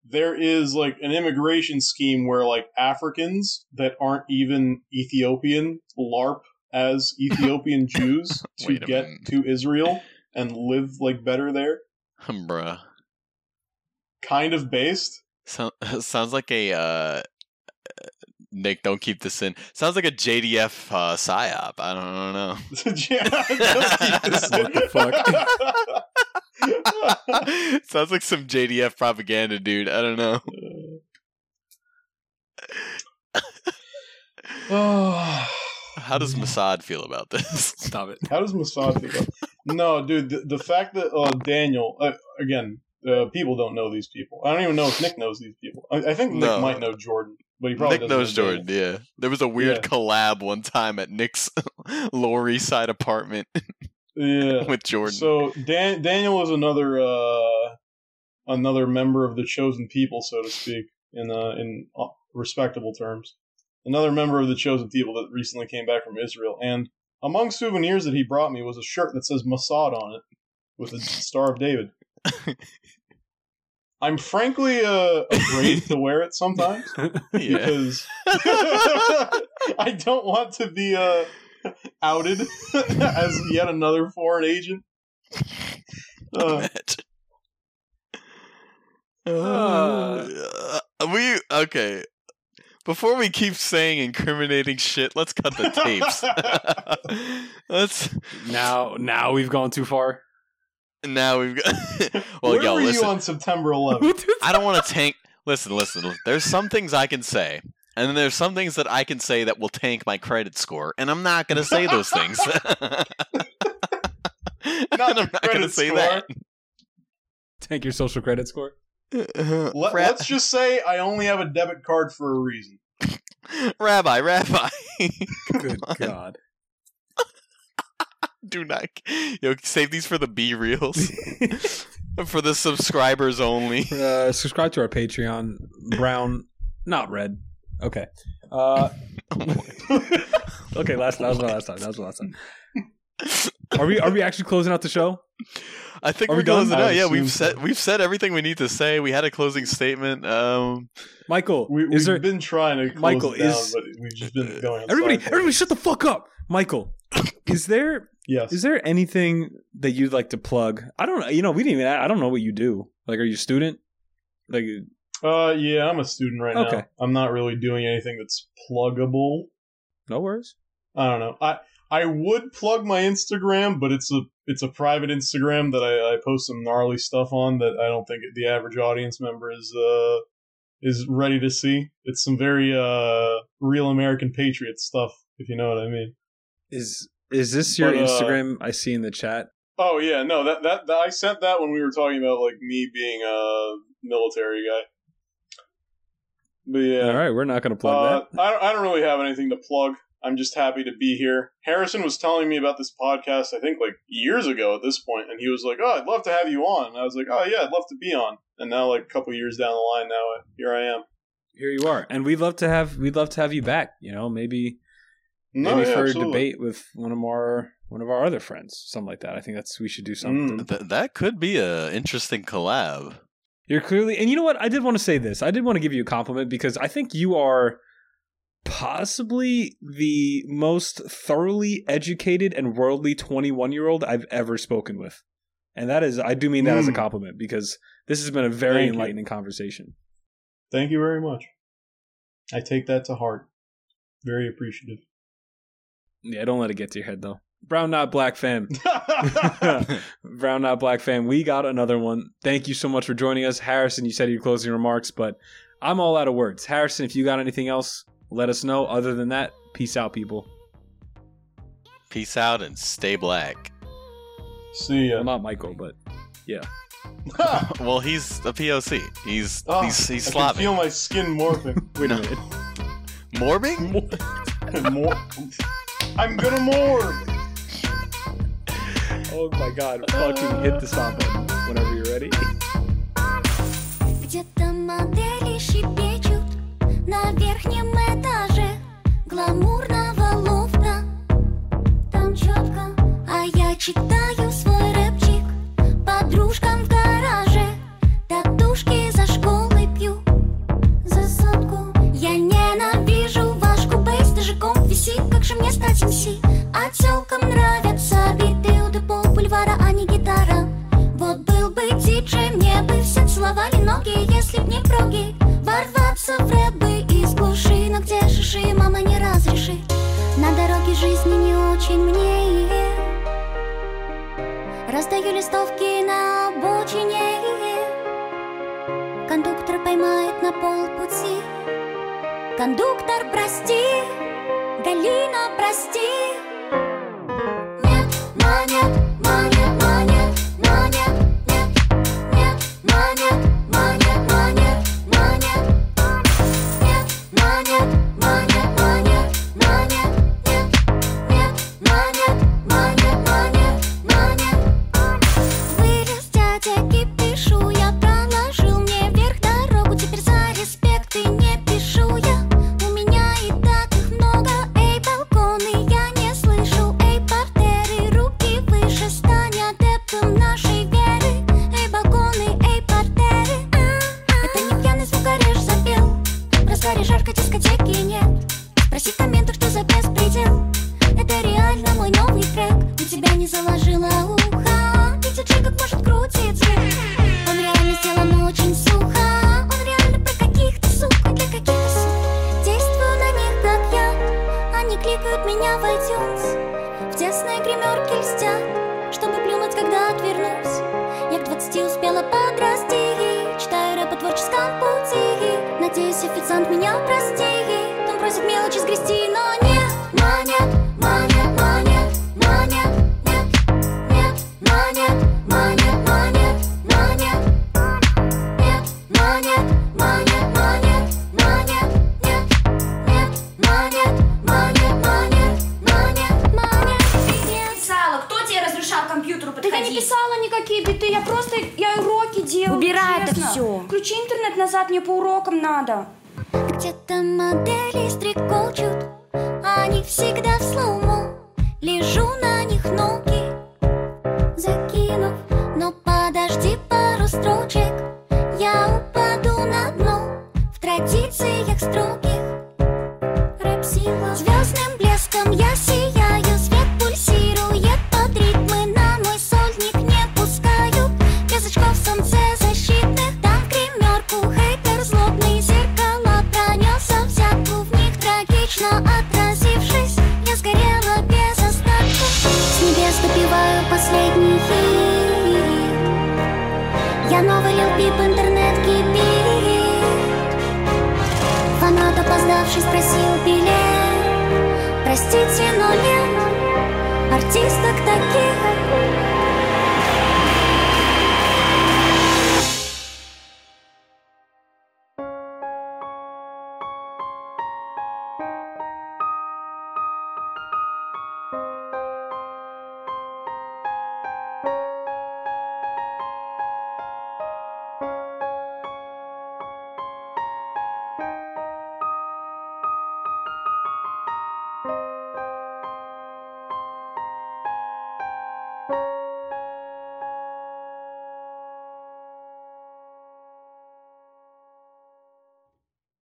[0.07, 6.41] there is like an immigration scheme where like Africans that aren't even Ethiopian LARP
[6.71, 9.25] as Ethiopian Jews to get minute.
[9.27, 10.01] to Israel
[10.35, 11.79] and live like better there.
[12.21, 12.79] Bruh.
[14.21, 15.23] Kind of based.
[15.45, 17.23] So, sounds like a uh
[18.51, 19.53] Nick, don't keep this in.
[19.73, 21.73] Sounds like a JDF uh, psyop.
[21.77, 22.57] I don't, I don't know.
[24.63, 26.05] what the fuck?
[27.83, 29.89] Sounds like some JDF propaganda, dude.
[29.89, 30.41] I don't know.
[34.69, 35.47] oh.
[35.97, 37.73] How does Mossad feel about this?
[37.77, 38.19] Stop it.
[38.29, 39.09] How does Mossad feel?
[39.09, 39.27] about-
[39.65, 40.29] No, dude.
[40.29, 44.41] The, the fact that uh, Daniel, uh, again, uh, people don't know these people.
[44.45, 45.87] I don't even know if Nick knows these people.
[45.91, 46.59] I, I think Nick No.
[46.59, 48.91] might know Jordan, but he probably Nick doesn't knows know Jordan, Daniel.
[48.93, 48.97] yeah.
[49.17, 49.81] There was a weird Yeah.
[49.89, 51.49] collab one time at Nick's
[52.13, 53.47] Lower East Side apartment
[54.15, 54.63] Yeah.
[54.67, 55.13] with Jordan.
[55.13, 57.75] So Dan- Daniel is another uh,
[58.47, 63.35] another member of the chosen people, so to speak, in uh, in uh, respectable terms.
[63.85, 66.89] Another member of the chosen people that recently came back from Israel, and
[67.23, 70.21] among souvenirs that he brought me was a shirt that says Mossad on it
[70.77, 71.91] with the Star of David.
[74.01, 77.19] I'm frankly uh, afraid to wear it sometimes yeah.
[77.33, 78.05] because
[79.79, 81.25] I don't want to be uh,
[82.01, 82.41] outed
[82.99, 84.83] as yet another foreign agent.
[86.37, 86.67] Uh,
[89.27, 90.27] Uh,
[91.11, 92.03] we okay.
[92.83, 96.23] Before we keep saying incriminating shit, let's cut the tapes.
[97.69, 98.15] let's
[98.47, 100.21] Now, now we've gone too far.
[101.03, 101.73] now we've got.
[102.43, 103.03] well, where yo, were listen.
[103.03, 104.25] you on September 11th?
[104.43, 105.15] I don't want to tank.
[105.47, 106.13] listen, listen.
[106.25, 107.61] There's some things I can say,
[107.95, 110.93] and then there's some things that I can say that will tank my credit score,
[110.97, 112.39] and I'm not going to say those things.
[114.97, 115.97] Not I'm not going to credit say score.
[115.99, 116.25] that.
[117.61, 118.71] Take your social credit score.
[119.13, 122.79] Let, Ra- us just say I only have a debit card for a reason.
[123.79, 124.69] Rabbi, Rabbi.
[125.59, 126.37] Good God.
[128.47, 128.89] Do not.
[129.41, 131.11] Yo, save these for the B reels.
[132.25, 133.85] for the subscribers only.
[133.91, 135.57] Uh, subscribe to our Patreon.
[135.97, 136.45] Brown,
[136.85, 137.37] not red.
[137.81, 138.05] Okay.
[138.51, 138.89] Uh,
[140.75, 140.95] okay.
[140.95, 141.19] Last.
[141.19, 141.77] That was my last time.
[141.77, 142.35] That was my last time.
[143.79, 143.99] Are we?
[143.99, 145.21] Are we actually closing out the show?
[146.03, 146.67] I think Are we're we done?
[146.67, 146.95] closing I out.
[146.95, 147.45] Yeah, assume we've so.
[147.45, 148.99] said we've said everything we need to say.
[148.99, 150.25] We had a closing statement.
[150.25, 150.89] Um,
[151.27, 152.19] Michael, we, is we've there?
[152.19, 154.85] been trying to close Michael, it down, is- but we've just been going.
[154.89, 155.27] Everybody, sideways.
[155.27, 156.93] everybody, shut the fuck up, Michael.
[157.47, 158.09] Is there?
[158.27, 158.51] Yes.
[158.53, 159.49] Is there anything
[159.79, 160.83] that you'd like to plug?
[160.97, 161.27] I don't know.
[161.27, 161.87] You know, we didn't even.
[161.91, 162.89] I don't know what you do.
[163.07, 163.79] Like, are you a student?
[164.49, 164.63] Like,
[165.25, 166.77] Uh, yeah, I'm a student right Okay.
[166.77, 166.85] now.
[166.99, 169.45] I'm not really doing anything that's pluggable.
[170.09, 170.55] no worries.
[170.95, 171.35] I don't know.
[171.41, 171.57] I
[171.91, 176.17] I would plug my Instagram, but it's a it's a private Instagram that I, I
[176.23, 180.17] post some gnarly stuff on that I don't think the average audience member is uh
[180.81, 181.87] is ready to see.
[182.03, 186.15] It's some very uh real American patriot stuff, if you know what I mean.
[186.69, 188.57] Is is this your But, uh, Instagram?
[188.61, 189.47] I see in the chat.
[189.77, 192.55] Oh yeah, no, that, that that I sent that when we were talking about like
[192.61, 194.81] me being a military guy.
[196.67, 198.41] But yeah, All right, we're not going to plug Uh, that.
[198.41, 199.93] I, don't, I don't really have anything to plug.
[200.23, 201.51] I'm just happy to be here.
[201.65, 205.29] Harrison was telling me about this podcast, I think like years ago at this point,
[205.29, 207.27] and he was like, "Oh, I'd love to have you on." And I was like,
[207.29, 209.77] "Oh yeah, I'd love to be on." And now, like a couple years down the
[209.77, 211.03] line, now here I am.
[211.53, 213.91] Here you are, and we'd love to have we'd love to have you back.
[214.01, 214.79] You know, maybe
[215.53, 216.21] No, maybe yeah, for absolutely.
[216.21, 219.35] a debate with one of our one of our other friends, something like that.
[219.35, 220.57] I think that's we should do something.
[220.61, 220.67] Mm.
[220.67, 223.19] th- that could be a interesting collab.
[223.67, 224.61] You're clearly, and you know what?
[224.61, 225.41] I did want to say this.
[225.41, 227.79] I did want to give you a compliment because I think you are
[228.63, 235.21] possibly the most thoroughly educated and worldly 21 year old I've ever spoken with.
[235.75, 236.95] And that is, I do mean that as a Mm.
[236.95, 238.93] compliment because this has been a very Thank you.
[238.93, 239.95] enlightening conversation.
[240.71, 241.45] Thank you very much.
[242.53, 243.49] I take that to heart.
[244.23, 244.99] Very appreciative.
[246.23, 247.39] Yeah, don't let it get to your head though.
[247.67, 248.69] Brown Not Black fam.
[250.23, 252.29] Brown Not Black fam, we got another one.
[252.43, 253.59] Thank you so much for joining us.
[253.59, 255.37] Harrison, you said your closing remarks, but
[255.81, 256.65] I'm all out of words.
[256.65, 258.85] Harrison, if you got anything else, let us know.
[258.85, 260.47] Other than that, peace out, people.
[262.09, 263.71] Peace out and stay black.
[264.73, 265.15] See ya.
[265.15, 265.95] Well, not Michael, but
[266.45, 266.61] yeah.
[267.79, 269.01] Well, he's a POC.
[269.25, 270.57] He's Oh, he's he's I can Slavic.
[270.57, 271.99] feel my skin morphing.
[271.99, 272.17] wait No.
[272.17, 272.39] a minute.
[273.33, 273.91] Morbing?
[274.91, 275.17] Mor-
[276.17, 277.29] I'm gonna morgue.
[279.37, 282.29] Oh my god, fucking hit the stop button whenever you're ready.
[284.23, 286.45] Где-то модели щебечут
[287.05, 288.77] на верхнем этаже
[289.25, 291.03] гламурного лофта.
[292.13, 292.95] Там четко,
[293.27, 295.43] а я читаю свой рэпчик
[296.05, 297.67] подружкам в гараже.
[298.29, 300.23] Татушки за школой пью
[301.03, 301.91] за сотку.
[302.13, 306.27] Я ненавижу ваш кубейс, даже комп висит, как же мне стать МС?
[306.73, 306.89] А
[312.05, 315.35] диджей, мне бы все целовали ноги, если б не проги.
[315.63, 319.81] Ворваться в рэп бы из глуши, но где шиши, мама не разрешит.
[320.37, 322.69] На дороге жизни не очень мне
[324.91, 327.39] Раздаю листовки на обочине
[329.29, 331.41] Кондуктор поймает на полпути
[332.57, 333.81] Кондуктор, прости,
[334.83, 336.44] Галина, прости
[430.25, 432.77] писала никакие биты, я просто, я уроки делаю.
[432.77, 433.51] Убирай это честно.
[433.51, 433.79] всё.
[433.85, 436.07] Включи интернет назад, мне по урокам надо.
[436.51, 439.05] Где-то модели стрекочут
[439.63, 441.33] Они всегда в слоумо
[441.81, 443.51] Лежу на них ноги
[444.57, 445.33] Закинув
[445.77, 447.93] Но подожди пару строчек
[448.59, 450.37] Я упаду на дно
[450.73, 452.41] В традициях строгих
[453.59, 456.04] рэп-сила Звездным блеском я сияю
[485.73, 486.35] но нет
[487.31, 487.94] артиста